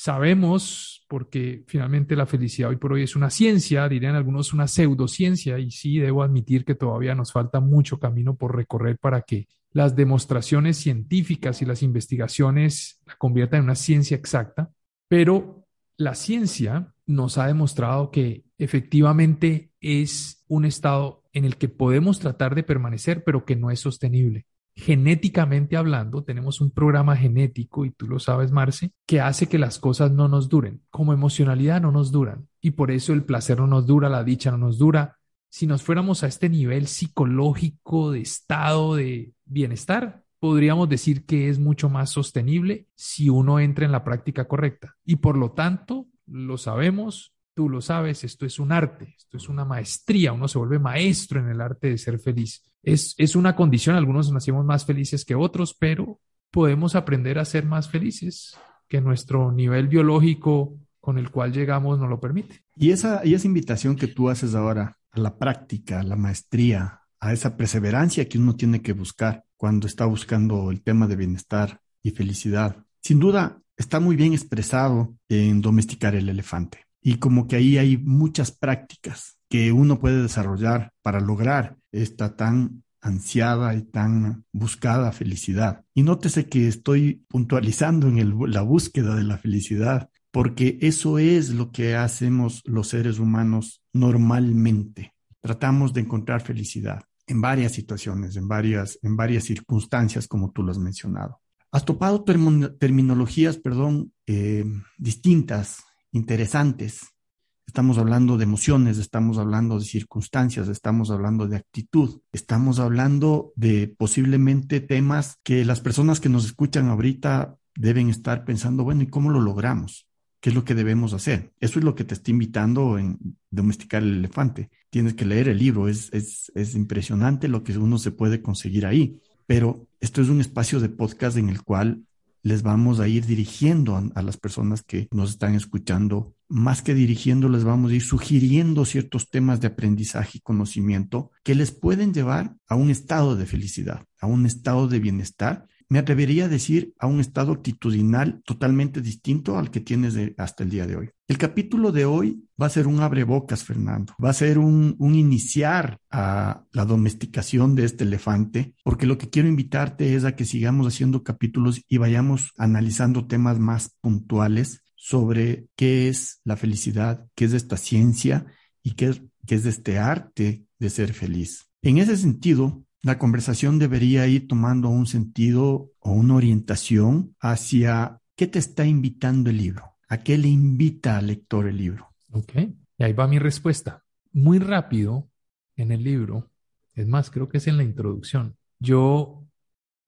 Sabemos, 0.00 1.04
porque 1.08 1.64
finalmente 1.66 2.14
la 2.14 2.24
felicidad 2.24 2.70
hoy 2.70 2.76
por 2.76 2.92
hoy 2.92 3.02
es 3.02 3.16
una 3.16 3.30
ciencia, 3.30 3.88
dirían 3.88 4.14
algunos 4.14 4.52
una 4.52 4.68
pseudociencia, 4.68 5.58
y 5.58 5.72
sí 5.72 5.98
debo 5.98 6.22
admitir 6.22 6.64
que 6.64 6.76
todavía 6.76 7.16
nos 7.16 7.32
falta 7.32 7.58
mucho 7.58 7.98
camino 7.98 8.36
por 8.36 8.54
recorrer 8.54 8.96
para 9.00 9.22
que 9.22 9.48
las 9.72 9.96
demostraciones 9.96 10.76
científicas 10.76 11.62
y 11.62 11.64
las 11.64 11.82
investigaciones 11.82 13.00
la 13.06 13.16
conviertan 13.16 13.58
en 13.58 13.64
una 13.64 13.74
ciencia 13.74 14.16
exacta, 14.16 14.70
pero 15.08 15.66
la 15.96 16.14
ciencia 16.14 16.94
nos 17.04 17.36
ha 17.36 17.48
demostrado 17.48 18.12
que 18.12 18.44
efectivamente 18.56 19.72
es 19.80 20.44
un 20.46 20.64
estado 20.64 21.24
en 21.32 21.44
el 21.44 21.56
que 21.56 21.68
podemos 21.68 22.20
tratar 22.20 22.54
de 22.54 22.62
permanecer, 22.62 23.24
pero 23.24 23.44
que 23.44 23.56
no 23.56 23.72
es 23.72 23.80
sostenible. 23.80 24.46
Genéticamente 24.80 25.76
hablando, 25.76 26.22
tenemos 26.22 26.60
un 26.60 26.70
programa 26.70 27.16
genético, 27.16 27.84
y 27.84 27.90
tú 27.90 28.06
lo 28.06 28.20
sabes, 28.20 28.52
Marce, 28.52 28.92
que 29.06 29.20
hace 29.20 29.48
que 29.48 29.58
las 29.58 29.80
cosas 29.80 30.12
no 30.12 30.28
nos 30.28 30.48
duren. 30.48 30.82
Como 30.88 31.12
emocionalidad 31.12 31.82
no 31.82 31.90
nos 31.90 32.12
duran. 32.12 32.46
Y 32.60 32.70
por 32.70 32.92
eso 32.92 33.12
el 33.12 33.24
placer 33.24 33.58
no 33.58 33.66
nos 33.66 33.86
dura, 33.88 34.08
la 34.08 34.22
dicha 34.22 34.52
no 34.52 34.58
nos 34.58 34.78
dura. 34.78 35.18
Si 35.50 35.66
nos 35.66 35.82
fuéramos 35.82 36.22
a 36.22 36.28
este 36.28 36.48
nivel 36.48 36.86
psicológico 36.86 38.12
de 38.12 38.20
estado 38.20 38.94
de 38.94 39.32
bienestar, 39.46 40.22
podríamos 40.38 40.88
decir 40.88 41.26
que 41.26 41.48
es 41.48 41.58
mucho 41.58 41.88
más 41.88 42.10
sostenible 42.10 42.86
si 42.94 43.30
uno 43.30 43.58
entra 43.58 43.84
en 43.84 43.90
la 43.90 44.04
práctica 44.04 44.46
correcta. 44.46 44.94
Y 45.04 45.16
por 45.16 45.36
lo 45.36 45.50
tanto, 45.50 46.06
lo 46.24 46.56
sabemos, 46.56 47.32
tú 47.58 47.68
lo 47.68 47.80
sabes, 47.80 48.22
esto 48.22 48.46
es 48.46 48.60
un 48.60 48.70
arte, 48.70 49.16
esto 49.18 49.36
es 49.36 49.48
una 49.48 49.64
maestría, 49.64 50.32
uno 50.32 50.46
se 50.46 50.58
vuelve 50.58 50.78
maestro 50.78 51.40
en 51.40 51.48
el 51.48 51.60
arte 51.60 51.88
de 51.88 51.98
ser 51.98 52.20
feliz. 52.20 52.62
Es, 52.84 53.16
es 53.18 53.34
una 53.34 53.56
condición, 53.56 53.96
algunos 53.96 54.30
nacimos 54.30 54.64
más 54.64 54.86
felices 54.86 55.24
que 55.24 55.34
otros, 55.34 55.74
pero 55.76 56.20
podemos 56.52 56.94
aprender 56.94 57.36
a 57.36 57.44
ser 57.44 57.66
más 57.66 57.90
felices 57.90 58.56
que 58.86 59.00
nuestro 59.00 59.50
nivel 59.50 59.88
biológico 59.88 60.76
con 61.00 61.18
el 61.18 61.32
cual 61.32 61.52
llegamos 61.52 61.98
nos 61.98 62.08
lo 62.08 62.20
permite. 62.20 62.62
Y 62.76 62.92
esa, 62.92 63.26
y 63.26 63.34
esa 63.34 63.48
invitación 63.48 63.96
que 63.96 64.06
tú 64.06 64.28
haces 64.28 64.54
ahora 64.54 64.96
a 65.10 65.18
la 65.18 65.36
práctica, 65.36 65.98
a 65.98 66.04
la 66.04 66.14
maestría, 66.14 67.00
a 67.18 67.32
esa 67.32 67.56
perseverancia 67.56 68.28
que 68.28 68.38
uno 68.38 68.54
tiene 68.54 68.82
que 68.82 68.92
buscar 68.92 69.46
cuando 69.56 69.88
está 69.88 70.06
buscando 70.06 70.70
el 70.70 70.80
tema 70.80 71.08
de 71.08 71.16
bienestar 71.16 71.80
y 72.04 72.12
felicidad. 72.12 72.84
Sin 73.02 73.18
duda, 73.18 73.60
está 73.76 73.98
muy 73.98 74.14
bien 74.14 74.32
expresado 74.32 75.16
en 75.28 75.60
domesticar 75.60 76.14
el 76.14 76.28
elefante. 76.28 76.86
Y 77.08 77.14
como 77.14 77.48
que 77.48 77.56
ahí 77.56 77.78
hay 77.78 77.96
muchas 77.96 78.52
prácticas 78.52 79.38
que 79.48 79.72
uno 79.72 79.98
puede 79.98 80.20
desarrollar 80.20 80.92
para 81.00 81.20
lograr 81.20 81.78
esta 81.90 82.36
tan 82.36 82.84
ansiada 83.00 83.74
y 83.74 83.80
tan 83.80 84.44
buscada 84.52 85.10
felicidad. 85.12 85.86
Y 85.94 86.02
nótese 86.02 86.50
que 86.50 86.68
estoy 86.68 87.24
puntualizando 87.28 88.08
en 88.08 88.52
la 88.52 88.60
búsqueda 88.60 89.16
de 89.16 89.24
la 89.24 89.38
felicidad, 89.38 90.10
porque 90.30 90.78
eso 90.82 91.18
es 91.18 91.48
lo 91.48 91.72
que 91.72 91.96
hacemos 91.96 92.60
los 92.66 92.88
seres 92.88 93.18
humanos 93.18 93.82
normalmente. 93.94 95.14
Tratamos 95.40 95.94
de 95.94 96.02
encontrar 96.02 96.42
felicidad 96.42 97.04
en 97.26 97.40
varias 97.40 97.72
situaciones, 97.72 98.36
en 98.36 98.48
varias, 98.48 98.98
en 99.00 99.16
varias 99.16 99.44
circunstancias, 99.44 100.28
como 100.28 100.52
tú 100.52 100.62
lo 100.62 100.72
has 100.72 100.78
mencionado. 100.78 101.40
Has 101.72 101.86
topado 101.86 102.22
terminologías, 102.22 103.56
perdón, 103.56 104.12
eh, 104.26 104.66
distintas, 104.98 105.87
interesantes. 106.12 107.14
Estamos 107.66 107.98
hablando 107.98 108.38
de 108.38 108.44
emociones, 108.44 108.96
estamos 108.96 109.36
hablando 109.36 109.78
de 109.78 109.84
circunstancias, 109.84 110.68
estamos 110.68 111.10
hablando 111.10 111.46
de 111.46 111.56
actitud, 111.56 112.20
estamos 112.32 112.78
hablando 112.78 113.52
de 113.56 113.94
posiblemente 113.98 114.80
temas 114.80 115.38
que 115.42 115.66
las 115.66 115.80
personas 115.80 116.18
que 116.18 116.30
nos 116.30 116.46
escuchan 116.46 116.88
ahorita 116.88 117.56
deben 117.76 118.08
estar 118.08 118.44
pensando, 118.44 118.84
bueno, 118.84 119.02
¿y 119.02 119.08
cómo 119.08 119.30
lo 119.30 119.40
logramos? 119.40 120.06
¿Qué 120.40 120.50
es 120.50 120.54
lo 120.54 120.64
que 120.64 120.74
debemos 120.74 121.12
hacer? 121.12 121.52
Eso 121.60 121.78
es 121.78 121.84
lo 121.84 121.94
que 121.94 122.04
te 122.04 122.14
está 122.14 122.30
invitando 122.30 122.96
en 122.96 123.18
domesticar 123.50 124.02
el 124.02 124.18
elefante. 124.18 124.70
Tienes 124.88 125.14
que 125.14 125.26
leer 125.26 125.48
el 125.48 125.58
libro, 125.58 125.88
es, 125.88 126.08
es, 126.12 126.50
es 126.54 126.74
impresionante 126.74 127.48
lo 127.48 127.64
que 127.64 127.76
uno 127.76 127.98
se 127.98 128.12
puede 128.12 128.40
conseguir 128.40 128.86
ahí. 128.86 129.20
Pero 129.46 129.86
esto 130.00 130.22
es 130.22 130.28
un 130.28 130.40
espacio 130.40 130.80
de 130.80 130.88
podcast 130.88 131.36
en 131.36 131.48
el 131.48 131.62
cual 131.62 132.04
les 132.48 132.62
vamos 132.62 132.98
a 132.98 133.08
ir 133.08 133.26
dirigiendo 133.26 133.94
a, 134.14 134.22
las 134.22 134.38
personas 134.38 134.82
que 134.82 135.06
nos 135.12 135.30
están 135.30 135.54
escuchando. 135.54 136.34
Más 136.48 136.80
que 136.80 136.94
dirigiendo, 136.94 137.50
les 137.50 137.62
vamos 137.62 137.90
a 137.90 137.94
ir 137.94 138.02
sugiriendo 138.02 138.86
ciertos 138.86 139.28
temas 139.28 139.60
de 139.60 139.66
aprendizaje 139.66 140.38
y 140.38 140.40
conocimiento 140.40 141.30
que 141.44 141.54
les 141.54 141.72
pueden 141.72 142.14
llevar 142.14 142.56
a 142.66 142.74
un 142.74 142.88
estado 142.88 143.36
de 143.36 143.44
felicidad, 143.44 144.06
a 144.18 144.26
un 144.26 144.46
estado 144.46 144.88
de 144.88 144.98
bienestar 144.98 145.66
me 145.88 145.98
atrevería 145.98 146.44
a 146.44 146.48
decir, 146.48 146.94
a 146.98 147.06
un 147.06 147.20
estado 147.20 147.52
actitudinal 147.52 148.42
totalmente 148.44 149.00
distinto 149.00 149.56
al 149.56 149.70
que 149.70 149.80
tienes 149.80 150.16
hasta 150.36 150.62
el 150.62 150.70
día 150.70 150.86
de 150.86 150.96
hoy. 150.96 151.10
El 151.26 151.38
capítulo 151.38 151.92
de 151.92 152.04
hoy 152.04 152.44
va 152.60 152.66
a 152.66 152.70
ser 152.70 152.86
un 152.86 153.00
abrebocas, 153.00 153.64
Fernando. 153.64 154.14
Va 154.22 154.30
a 154.30 154.34
ser 154.34 154.58
un, 154.58 154.96
iniciar 155.00 155.98
a 156.10 156.64
la 156.72 156.84
domesticación 156.84 157.74
de 157.74 157.84
este 157.84 158.04
elefante, 158.04 158.74
porque 158.84 159.06
lo 159.06 159.16
que 159.16 159.30
quiero 159.30 159.48
invitarte 159.48 160.14
es 160.14 160.24
a 160.24 160.36
que 160.36 160.44
sigamos 160.44 160.86
haciendo 160.86 161.22
capítulos 161.22 161.80
y 161.88 161.96
vayamos 161.96 162.52
analizando 162.58 163.26
temas 163.26 163.58
más 163.58 163.94
puntuales 164.00 164.82
sobre 164.94 165.68
qué 165.76 166.08
es 166.08 166.40
la 166.44 166.56
felicidad, 166.56 167.26
qué 167.34 167.46
es 167.46 167.54
esta 167.54 167.76
ciencia 167.76 168.46
y 168.82 168.92
qué, 168.92 169.22
qué 169.46 169.54
es 169.54 169.64
este 169.64 169.98
arte 169.98 170.66
de 170.78 170.90
ser 170.90 171.14
feliz. 171.14 171.70
En 171.80 171.98
ese 171.98 172.16
sentido, 172.16 172.84
la 173.02 173.18
conversación 173.18 173.78
debería 173.78 174.26
ir 174.26 174.48
tomando 174.48 174.88
un 174.88 175.06
sentido 175.06 175.92
o 176.00 176.12
una 176.12 176.34
orientación 176.34 177.36
hacia 177.40 178.20
qué 178.36 178.46
te 178.46 178.58
está 178.58 178.86
invitando 178.86 179.50
el 179.50 179.58
libro, 179.58 179.96
a 180.08 180.18
qué 180.18 180.36
le 180.38 180.48
invita 180.48 181.16
al 181.16 181.28
lector 181.28 181.66
el 181.66 181.76
libro. 181.76 182.14
Ok, 182.32 182.52
y 182.98 183.04
ahí 183.04 183.12
va 183.12 183.28
mi 183.28 183.38
respuesta. 183.38 184.04
Muy 184.32 184.58
rápido 184.58 185.30
en 185.76 185.92
el 185.92 186.02
libro, 186.02 186.50
es 186.94 187.06
más, 187.06 187.30
creo 187.30 187.48
que 187.48 187.58
es 187.58 187.66
en 187.68 187.76
la 187.76 187.84
introducción, 187.84 188.56
yo 188.80 189.46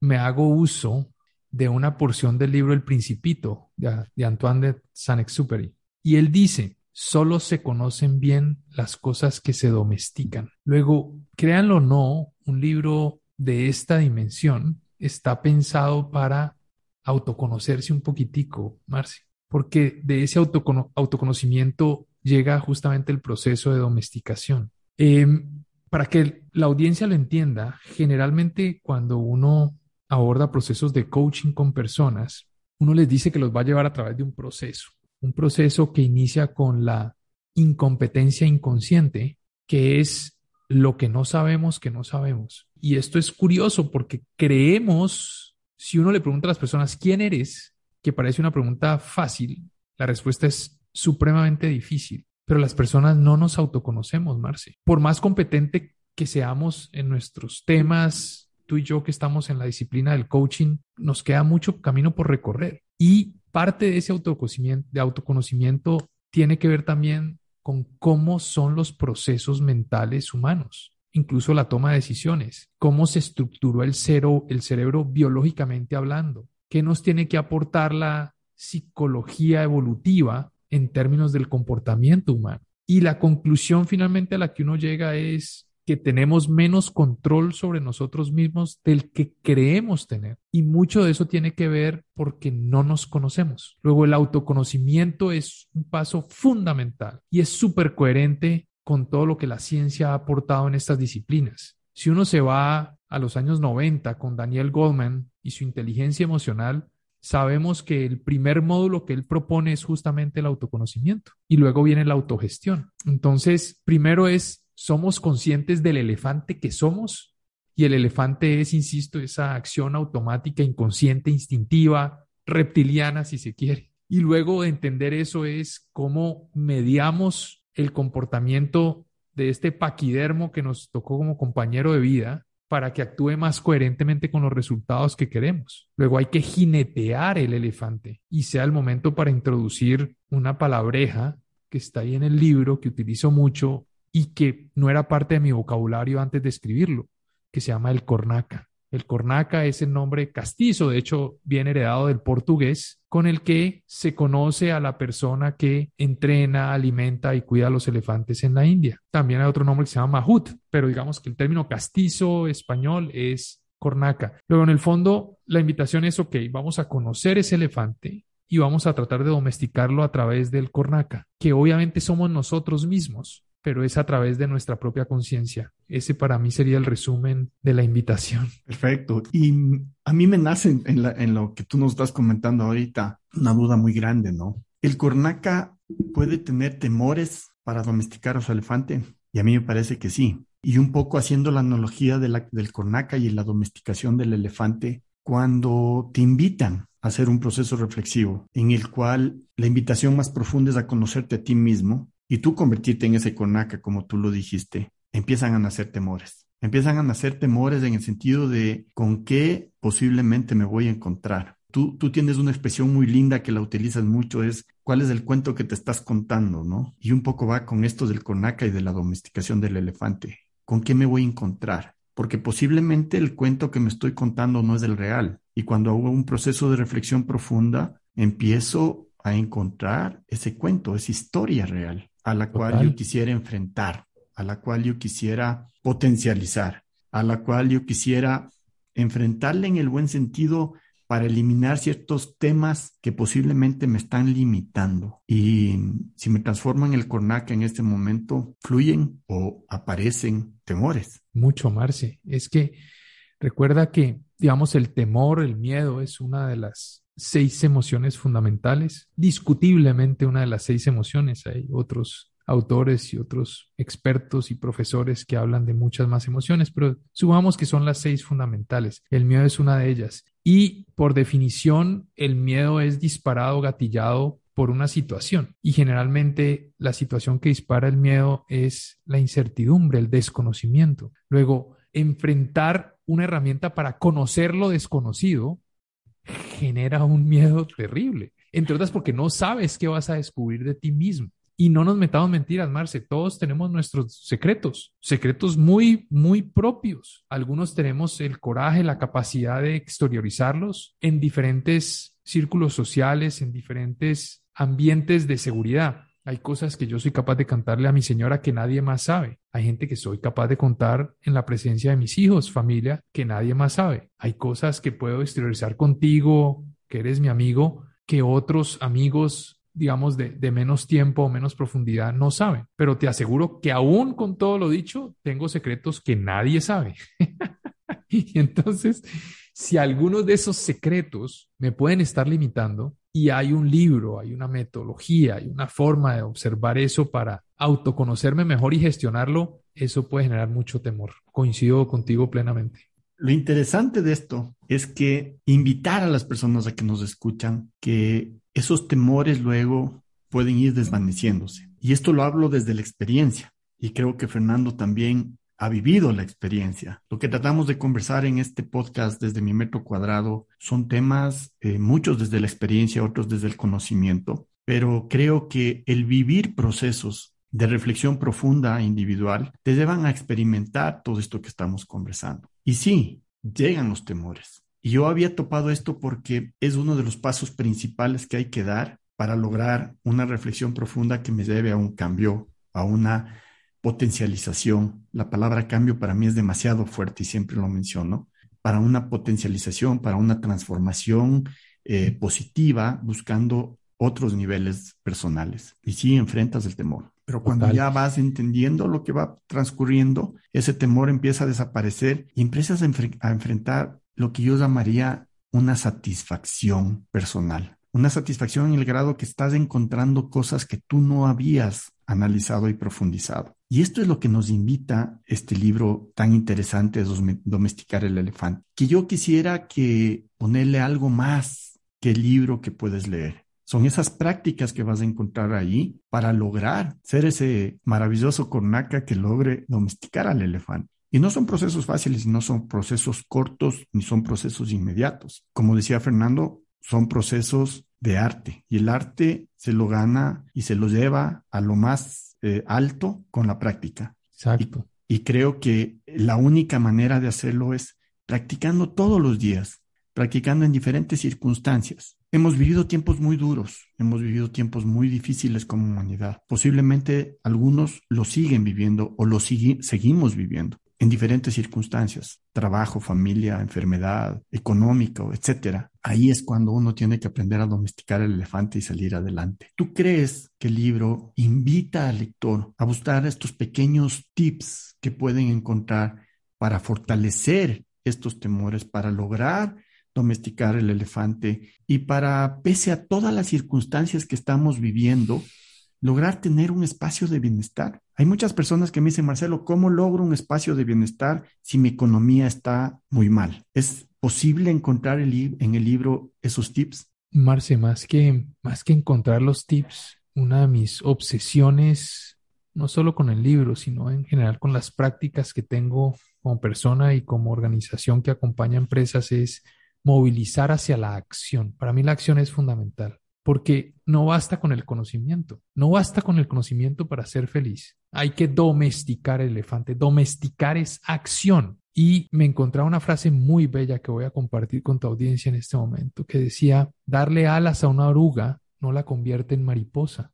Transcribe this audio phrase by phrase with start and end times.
[0.00, 1.12] me hago uso
[1.50, 5.74] de una porción del libro El Principito de, Antoine de Saint-Exupéry.
[6.02, 10.50] Y él dice, solo se conocen bien las cosas que se domestican.
[10.64, 16.58] Luego, créanlo o no, un libro de esta dimensión está pensado para
[17.04, 24.70] autoconocerse un poquitico, Marci, porque de ese autoconocimiento llega justamente el proceso de domesticación.
[24.98, 29.74] Em, para que la audiencia lo entienda, generalmente cuando uno
[30.10, 32.46] aborda procesos de coaching con personas,
[32.78, 35.92] uno les dice que los va a llevar a través de un proceso un proceso
[35.92, 37.16] que inicia con la
[37.54, 42.68] incompetencia inconsciente, que es lo que no sabemos que no sabemos.
[42.80, 47.74] Y esto es curioso porque creemos, si uno le pregunta a las personas, ¿quién eres?
[48.02, 53.58] Que parece una pregunta fácil, la respuesta es supremamente difícil, pero las personas no nos
[53.58, 54.78] autoconocemos, Marce.
[54.84, 59.64] Por más competente que seamos en nuestros temas, tú y yo que estamos en la
[59.64, 62.82] disciplina del coaching, nos queda mucho camino por recorrer.
[62.96, 70.32] Y parte de ese autoconocimiento, tiene que ver también con cómo son los procesos mentales
[70.32, 76.48] humanos, incluso la toma de decisiones, cómo se estructuró el, cero, el cerebro biológicamente hablando,
[76.68, 82.60] qué nos tiene que aportar la psicología evolutiva en términos del comportamiento humano.
[82.86, 87.80] Y la conclusión finalmente a la que uno llega es que tenemos menos control sobre
[87.80, 90.38] nosotros mismos del que creemos tener.
[90.52, 93.76] Y mucho de eso tiene que ver porque no nos conocemos.
[93.82, 99.48] Luego, el autoconocimiento es un paso fundamental y es súper coherente con todo lo que
[99.48, 101.76] la ciencia ha aportado en estas disciplinas.
[101.92, 106.86] Si uno se va a los años 90 con Daniel Goldman y su inteligencia emocional,
[107.20, 112.04] sabemos que el primer módulo que él propone es justamente el autoconocimiento y luego viene
[112.04, 112.92] la autogestión.
[113.06, 117.36] Entonces, primero es somos conscientes del elefante que somos
[117.76, 123.92] y el elefante es, insisto, esa acción automática, inconsciente, instintiva, reptiliana, si se quiere.
[124.08, 130.90] Y luego de entender eso es cómo mediamos el comportamiento de este paquidermo que nos
[130.90, 135.90] tocó como compañero de vida para que actúe más coherentemente con los resultados que queremos.
[135.98, 141.76] Luego hay que jinetear el elefante y sea el momento para introducir una palabreja que
[141.76, 145.52] está ahí en el libro, que utilizo mucho y que no era parte de mi
[145.52, 147.08] vocabulario antes de escribirlo,
[147.52, 148.68] que se llama el cornaca.
[148.90, 153.84] El cornaca es el nombre castizo, de hecho, viene heredado del portugués, con el que
[153.86, 158.66] se conoce a la persona que entrena, alimenta y cuida a los elefantes en la
[158.66, 158.98] India.
[159.12, 163.10] También hay otro nombre que se llama mahut, pero digamos que el término castizo español
[163.14, 164.34] es cornaca.
[164.48, 168.88] Luego, en el fondo, la invitación es, ok, vamos a conocer ese elefante y vamos
[168.88, 173.96] a tratar de domesticarlo a través del cornaca, que obviamente somos nosotros mismos pero es
[173.98, 175.72] a través de nuestra propia conciencia.
[175.88, 178.48] Ese para mí sería el resumen de la invitación.
[178.64, 179.22] Perfecto.
[179.32, 179.52] Y
[180.04, 183.92] a mí me nace en, lo que tú nos estás comentando ahorita una duda muy
[183.92, 184.62] grande, ¿no?
[184.82, 185.76] ¿El cornaca
[186.14, 189.02] puede tener temores para domesticar a su elefante?
[189.32, 190.44] Y a mí me parece que sí.
[190.62, 196.20] Y un poco haciendo la analogía del cornaca y la domesticación del elefante, cuando te
[196.20, 200.86] invitan a hacer un proceso reflexivo en el cual la invitación más profunda es a
[200.86, 205.52] conocerte a ti mismo y tú convertirte en ese conaca, como tú lo dijiste, empiezan
[205.54, 206.46] a nacer temores.
[206.60, 211.56] Empiezan a nacer temores en el sentido de con qué posiblemente me voy a encontrar.
[211.72, 215.24] Tú, tú tienes una expresión muy linda que la utilizas mucho, es cuál es el
[215.24, 216.94] cuento que te estás contando, ¿no?
[217.00, 220.38] Y un poco va con esto del conaca y de la domesticación del elefante.
[220.64, 221.96] ¿Con qué me voy a encontrar?
[222.14, 225.40] Porque posiblemente el cuento que me estoy contando no es el real.
[225.52, 231.66] Y cuando hago un proceso de reflexión profunda, empiezo a encontrar ese cuento, esa historia
[231.66, 237.42] real a la cual yo quisiera enfrentar, a la cual yo quisiera potencializar, a la
[237.42, 238.50] cual yo quisiera
[238.94, 240.74] enfrentarle en el buen sentido
[241.10, 245.22] para eliminar ciertos temas que posiblemente me están limitando.
[245.26, 245.76] Y
[246.14, 251.20] si me transformo en el cornaca en este momento, fluyen o aparecen temores.
[251.32, 252.20] Mucho, Marce.
[252.24, 252.74] Es que
[253.40, 260.26] recuerda que, digamos, el temor, el miedo es una de las seis emociones fundamentales, discutiblemente
[260.26, 261.46] una de las seis emociones.
[261.46, 266.96] Hay otros autores y otros expertos y profesores que hablan de muchas más emociones, pero
[267.12, 269.04] subamos que son las seis fundamentales.
[269.08, 270.24] El miedo es una de ellas.
[270.42, 275.54] Y por definición, el miedo es disparado, gatillado por una situación.
[275.62, 281.12] Y generalmente la situación que dispara el miedo es la incertidumbre, el desconocimiento.
[281.28, 285.60] Luego, enfrentar una herramienta para conocer lo desconocido
[286.58, 288.32] genera un miedo terrible.
[288.52, 291.30] Entre otras porque no sabes qué vas a descubrir de ti mismo.
[291.56, 297.26] Y no nos metamos mentiras, Marce, todos tenemos nuestros secretos, secretos muy, muy propios.
[297.28, 305.26] Algunos tenemos el coraje, la capacidad de exteriorizarlos en diferentes círculos sociales, en diferentes ambientes
[305.26, 306.06] de seguridad.
[306.30, 309.40] Hay cosas que yo soy capaz de contarle a mi señora que nadie más sabe.
[309.50, 313.24] Hay gente que soy capaz de contar en la presencia de mis hijos, familia, que
[313.24, 314.12] nadie más sabe.
[314.16, 320.30] Hay cosas que puedo exteriorizar contigo, que eres mi amigo, que otros amigos, digamos, de,
[320.30, 322.66] de menos tiempo o menos profundidad no saben.
[322.76, 326.94] Pero te aseguro que aún con todo lo dicho, tengo secretos que nadie sabe.
[328.08, 329.02] y entonces,
[329.52, 334.48] si algunos de esos secretos me pueden estar limitando, y hay un libro, hay una
[334.48, 340.48] metodología, hay una forma de observar eso para autoconocerme mejor y gestionarlo, eso puede generar
[340.48, 341.12] mucho temor.
[341.32, 342.90] Coincido contigo plenamente.
[343.16, 348.32] Lo interesante de esto es que invitar a las personas a que nos escuchan que
[348.54, 351.68] esos temores luego pueden ir desvaneciéndose.
[351.80, 353.52] Y esto lo hablo desde la experiencia.
[353.78, 357.02] Y creo que Fernando también ha vivido la experiencia.
[357.10, 361.78] Lo que tratamos de conversar en este podcast desde mi metro cuadrado son temas, eh,
[361.78, 367.66] muchos desde la experiencia, otros desde el conocimiento, pero creo que el vivir procesos de
[367.66, 372.48] reflexión profunda e individual te llevan a experimentar todo esto que estamos conversando.
[372.64, 374.62] Y sí, llegan los temores.
[374.80, 378.64] Y yo había topado esto porque es uno de los pasos principales que hay que
[378.64, 383.42] dar para lograr una reflexión profunda que me lleve a un cambio, a una
[383.80, 385.06] potencialización.
[385.12, 388.28] La palabra cambio para mí es demasiado fuerte y siempre lo menciono.
[388.62, 391.48] Para una potencialización, para una transformación
[391.84, 395.76] eh, positiva, buscando otros niveles personales.
[395.82, 397.12] Y sí enfrentas el temor.
[397.24, 402.42] Pero cuando ya vas entendiendo lo que va transcurriendo, ese temor empieza a desaparecer y
[402.42, 407.76] empiezas a enfrentar lo que yo llamaría una satisfacción personal.
[407.92, 412.74] Una satisfacción en el grado que estás encontrando cosas que tú no habías analizado y
[412.74, 413.56] profundizado.
[413.68, 417.04] Y esto es lo que nos invita este libro tan interesante,
[417.44, 423.06] Domesticar el Elefante, que yo quisiera que ponerle algo más que el libro que puedes
[423.06, 423.46] leer.
[423.64, 429.14] son esas prácticas que vas a encontrar ahí para lograr ser ese maravilloso cornaca que
[429.14, 430.88] logre domesticar al elefante.
[431.12, 435.44] Y no son procesos fáciles, no son procesos cortos, ni son procesos inmediatos.
[435.52, 440.74] Como decía Fernando, son procesos de arte y el arte se lo gana y se
[440.74, 444.16] lo lleva a lo más eh, alto con la práctica.
[444.32, 444.86] Exacto.
[445.06, 449.82] y creo que la única manera de hacerlo es practicando todos los días,
[450.14, 452.16] practicando en diferentes circunstancias.
[452.32, 456.42] Hemos vivido tiempos muy duros, hemos vivido tiempos muy difíciles como humanidad.
[456.48, 464.40] Posiblemente algunos lo siguen viviendo o lo seguimos viviendo en diferentes circunstancias, trabajo, familia, enfermedad,
[464.50, 465.90] económico, etcétera.
[466.02, 469.70] Ahí es cuando uno tiene que aprender a domesticar el elefante y salir adelante.
[469.74, 475.48] ¿Tú crees que el libro invita al lector a buscar estos pequeños tips que pueden
[475.48, 476.26] encontrar
[476.58, 479.76] para fortalecer estos temores, para lograr
[480.14, 485.42] domesticar el elefante y para, pese a todas las circunstancias que estamos viviendo,
[486.00, 488.00] lograr tener un espacio de bienestar.
[488.16, 491.90] Hay muchas personas que me dicen, Marcelo, ¿cómo logro un espacio de bienestar si mi
[491.90, 493.64] economía está muy mal?
[493.74, 497.10] ¿Es posible encontrar en el libro esos tips?
[497.32, 502.38] Marce, más que, más que encontrar los tips, una de mis obsesiones,
[502.74, 507.14] no solo con el libro, sino en general con las prácticas que tengo como persona
[507.14, 509.62] y como organización que acompaña empresas, es
[510.02, 511.72] movilizar hacia la acción.
[511.72, 513.19] Para mí la acción es fundamental
[513.50, 517.96] porque no basta con el conocimiento, no basta con el conocimiento para ser feliz.
[518.12, 519.96] Hay que domesticar el elefante.
[519.96, 521.80] Domesticar es acción.
[521.92, 525.56] Y me encontraba una frase muy bella que voy a compartir con tu audiencia en
[525.56, 530.30] este momento, que decía, darle alas a una oruga no la convierte en mariposa,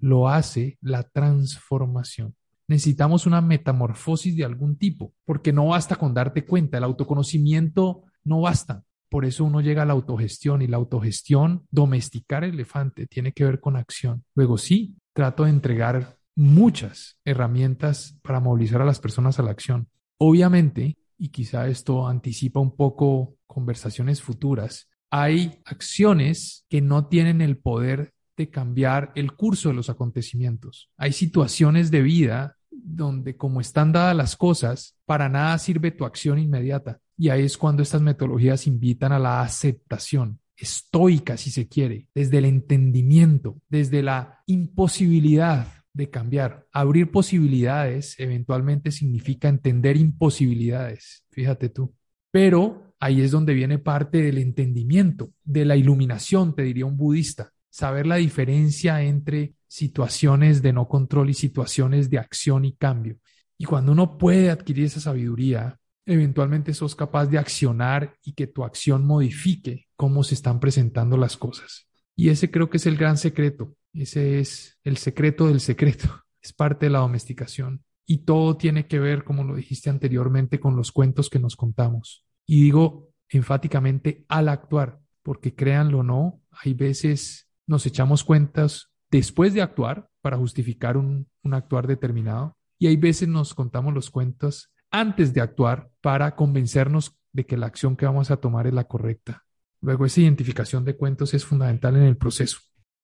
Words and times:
lo 0.00 0.30
hace 0.30 0.78
la 0.80 1.02
transformación. 1.02 2.34
Necesitamos 2.66 3.26
una 3.26 3.42
metamorfosis 3.42 4.34
de 4.38 4.46
algún 4.46 4.78
tipo, 4.78 5.12
porque 5.26 5.52
no 5.52 5.66
basta 5.66 5.96
con 5.96 6.14
darte 6.14 6.46
cuenta, 6.46 6.78
el 6.78 6.84
autoconocimiento 6.84 8.04
no 8.24 8.40
basta. 8.40 8.84
Por 9.14 9.26
eso 9.26 9.44
uno 9.44 9.60
llega 9.60 9.82
a 9.82 9.86
la 9.86 9.92
autogestión 9.92 10.60
y 10.60 10.66
la 10.66 10.76
autogestión, 10.76 11.68
domesticar 11.70 12.42
el 12.42 12.54
elefante, 12.54 13.06
tiene 13.06 13.30
que 13.30 13.44
ver 13.44 13.60
con 13.60 13.76
acción. 13.76 14.24
Luego 14.34 14.58
sí, 14.58 14.96
trato 15.12 15.44
de 15.44 15.50
entregar 15.50 16.18
muchas 16.34 17.16
herramientas 17.24 18.18
para 18.22 18.40
movilizar 18.40 18.82
a 18.82 18.84
las 18.84 18.98
personas 18.98 19.38
a 19.38 19.44
la 19.44 19.52
acción. 19.52 19.86
Obviamente, 20.18 20.96
y 21.16 21.28
quizá 21.28 21.68
esto 21.68 22.08
anticipa 22.08 22.58
un 22.58 22.74
poco 22.74 23.36
conversaciones 23.46 24.20
futuras, 24.20 24.88
hay 25.10 25.60
acciones 25.64 26.66
que 26.68 26.80
no 26.80 27.06
tienen 27.06 27.40
el 27.40 27.56
poder 27.56 28.14
de 28.36 28.50
cambiar 28.50 29.12
el 29.14 29.34
curso 29.34 29.68
de 29.68 29.76
los 29.76 29.90
acontecimientos. 29.90 30.90
Hay 30.96 31.12
situaciones 31.12 31.92
de 31.92 32.02
vida 32.02 32.56
donde 32.84 33.36
como 33.36 33.60
están 33.60 33.92
dadas 33.92 34.14
las 34.14 34.36
cosas, 34.36 34.96
para 35.06 35.28
nada 35.28 35.58
sirve 35.58 35.90
tu 35.90 36.04
acción 36.04 36.38
inmediata. 36.38 37.00
Y 37.16 37.30
ahí 37.30 37.44
es 37.44 37.56
cuando 37.56 37.82
estas 37.82 38.02
metodologías 38.02 38.66
invitan 38.66 39.12
a 39.12 39.18
la 39.18 39.40
aceptación 39.40 40.40
estoica, 40.56 41.36
si 41.36 41.50
se 41.50 41.68
quiere, 41.68 42.08
desde 42.14 42.38
el 42.38 42.44
entendimiento, 42.44 43.60
desde 43.68 44.02
la 44.02 44.42
imposibilidad 44.46 45.66
de 45.92 46.10
cambiar. 46.10 46.66
Abrir 46.72 47.10
posibilidades 47.10 48.18
eventualmente 48.18 48.90
significa 48.90 49.48
entender 49.48 49.96
imposibilidades, 49.96 51.24
fíjate 51.30 51.68
tú. 51.68 51.94
Pero 52.30 52.94
ahí 52.98 53.20
es 53.20 53.30
donde 53.30 53.54
viene 53.54 53.78
parte 53.78 54.22
del 54.22 54.38
entendimiento, 54.38 55.32
de 55.44 55.64
la 55.64 55.76
iluminación, 55.76 56.54
te 56.54 56.62
diría 56.62 56.86
un 56.86 56.96
budista, 56.96 57.52
saber 57.74 58.06
la 58.06 58.16
diferencia 58.16 59.02
entre 59.02 59.56
situaciones 59.66 60.62
de 60.62 60.72
no 60.72 60.86
control 60.86 61.30
y 61.30 61.34
situaciones 61.34 62.08
de 62.08 62.20
acción 62.20 62.64
y 62.64 62.76
cambio. 62.76 63.18
Y 63.58 63.64
cuando 63.64 63.90
uno 63.90 64.16
puede 64.16 64.48
adquirir 64.48 64.84
esa 64.84 65.00
sabiduría, 65.00 65.80
eventualmente 66.06 66.72
sos 66.72 66.94
capaz 66.94 67.26
de 67.26 67.38
accionar 67.38 68.16
y 68.22 68.34
que 68.34 68.46
tu 68.46 68.62
acción 68.62 69.04
modifique 69.04 69.88
cómo 69.96 70.22
se 70.22 70.36
están 70.36 70.60
presentando 70.60 71.16
las 71.16 71.36
cosas. 71.36 71.88
Y 72.14 72.28
ese 72.28 72.48
creo 72.48 72.70
que 72.70 72.76
es 72.76 72.86
el 72.86 72.96
gran 72.96 73.16
secreto. 73.18 73.74
Ese 73.92 74.38
es 74.38 74.78
el 74.84 74.96
secreto 74.96 75.48
del 75.48 75.58
secreto. 75.60 76.08
Es 76.40 76.52
parte 76.52 76.86
de 76.86 76.90
la 76.90 76.98
domesticación. 76.98 77.82
Y 78.06 78.18
todo 78.18 78.56
tiene 78.56 78.86
que 78.86 79.00
ver, 79.00 79.24
como 79.24 79.42
lo 79.42 79.56
dijiste 79.56 79.88
anteriormente, 79.90 80.60
con 80.60 80.76
los 80.76 80.92
cuentos 80.92 81.28
que 81.30 81.40
nos 81.40 81.56
contamos. 81.56 82.24
Y 82.46 82.62
digo 82.62 83.08
enfáticamente 83.30 84.26
al 84.28 84.50
actuar, 84.50 85.00
porque 85.22 85.54
créanlo 85.54 86.00
o 86.00 86.02
no, 86.02 86.42
hay 86.52 86.74
veces 86.74 87.48
nos 87.66 87.86
echamos 87.86 88.24
cuentas 88.24 88.90
después 89.10 89.54
de 89.54 89.62
actuar 89.62 90.08
para 90.22 90.36
justificar 90.36 90.96
un, 90.96 91.28
un 91.42 91.54
actuar 91.54 91.86
determinado. 91.86 92.56
Y 92.78 92.88
hay 92.88 92.96
veces 92.96 93.28
nos 93.28 93.54
contamos 93.54 93.94
los 93.94 94.10
cuentos 94.10 94.70
antes 94.90 95.32
de 95.34 95.40
actuar 95.40 95.90
para 96.00 96.36
convencernos 96.36 97.16
de 97.32 97.46
que 97.46 97.56
la 97.56 97.66
acción 97.66 97.96
que 97.96 98.06
vamos 98.06 98.30
a 98.30 98.36
tomar 98.36 98.66
es 98.66 98.74
la 98.74 98.84
correcta. 98.84 99.44
Luego, 99.80 100.06
esa 100.06 100.22
identificación 100.22 100.84
de 100.84 100.96
cuentos 100.96 101.34
es 101.34 101.44
fundamental 101.44 101.96
en 101.96 102.04
el 102.04 102.16
proceso. 102.16 102.58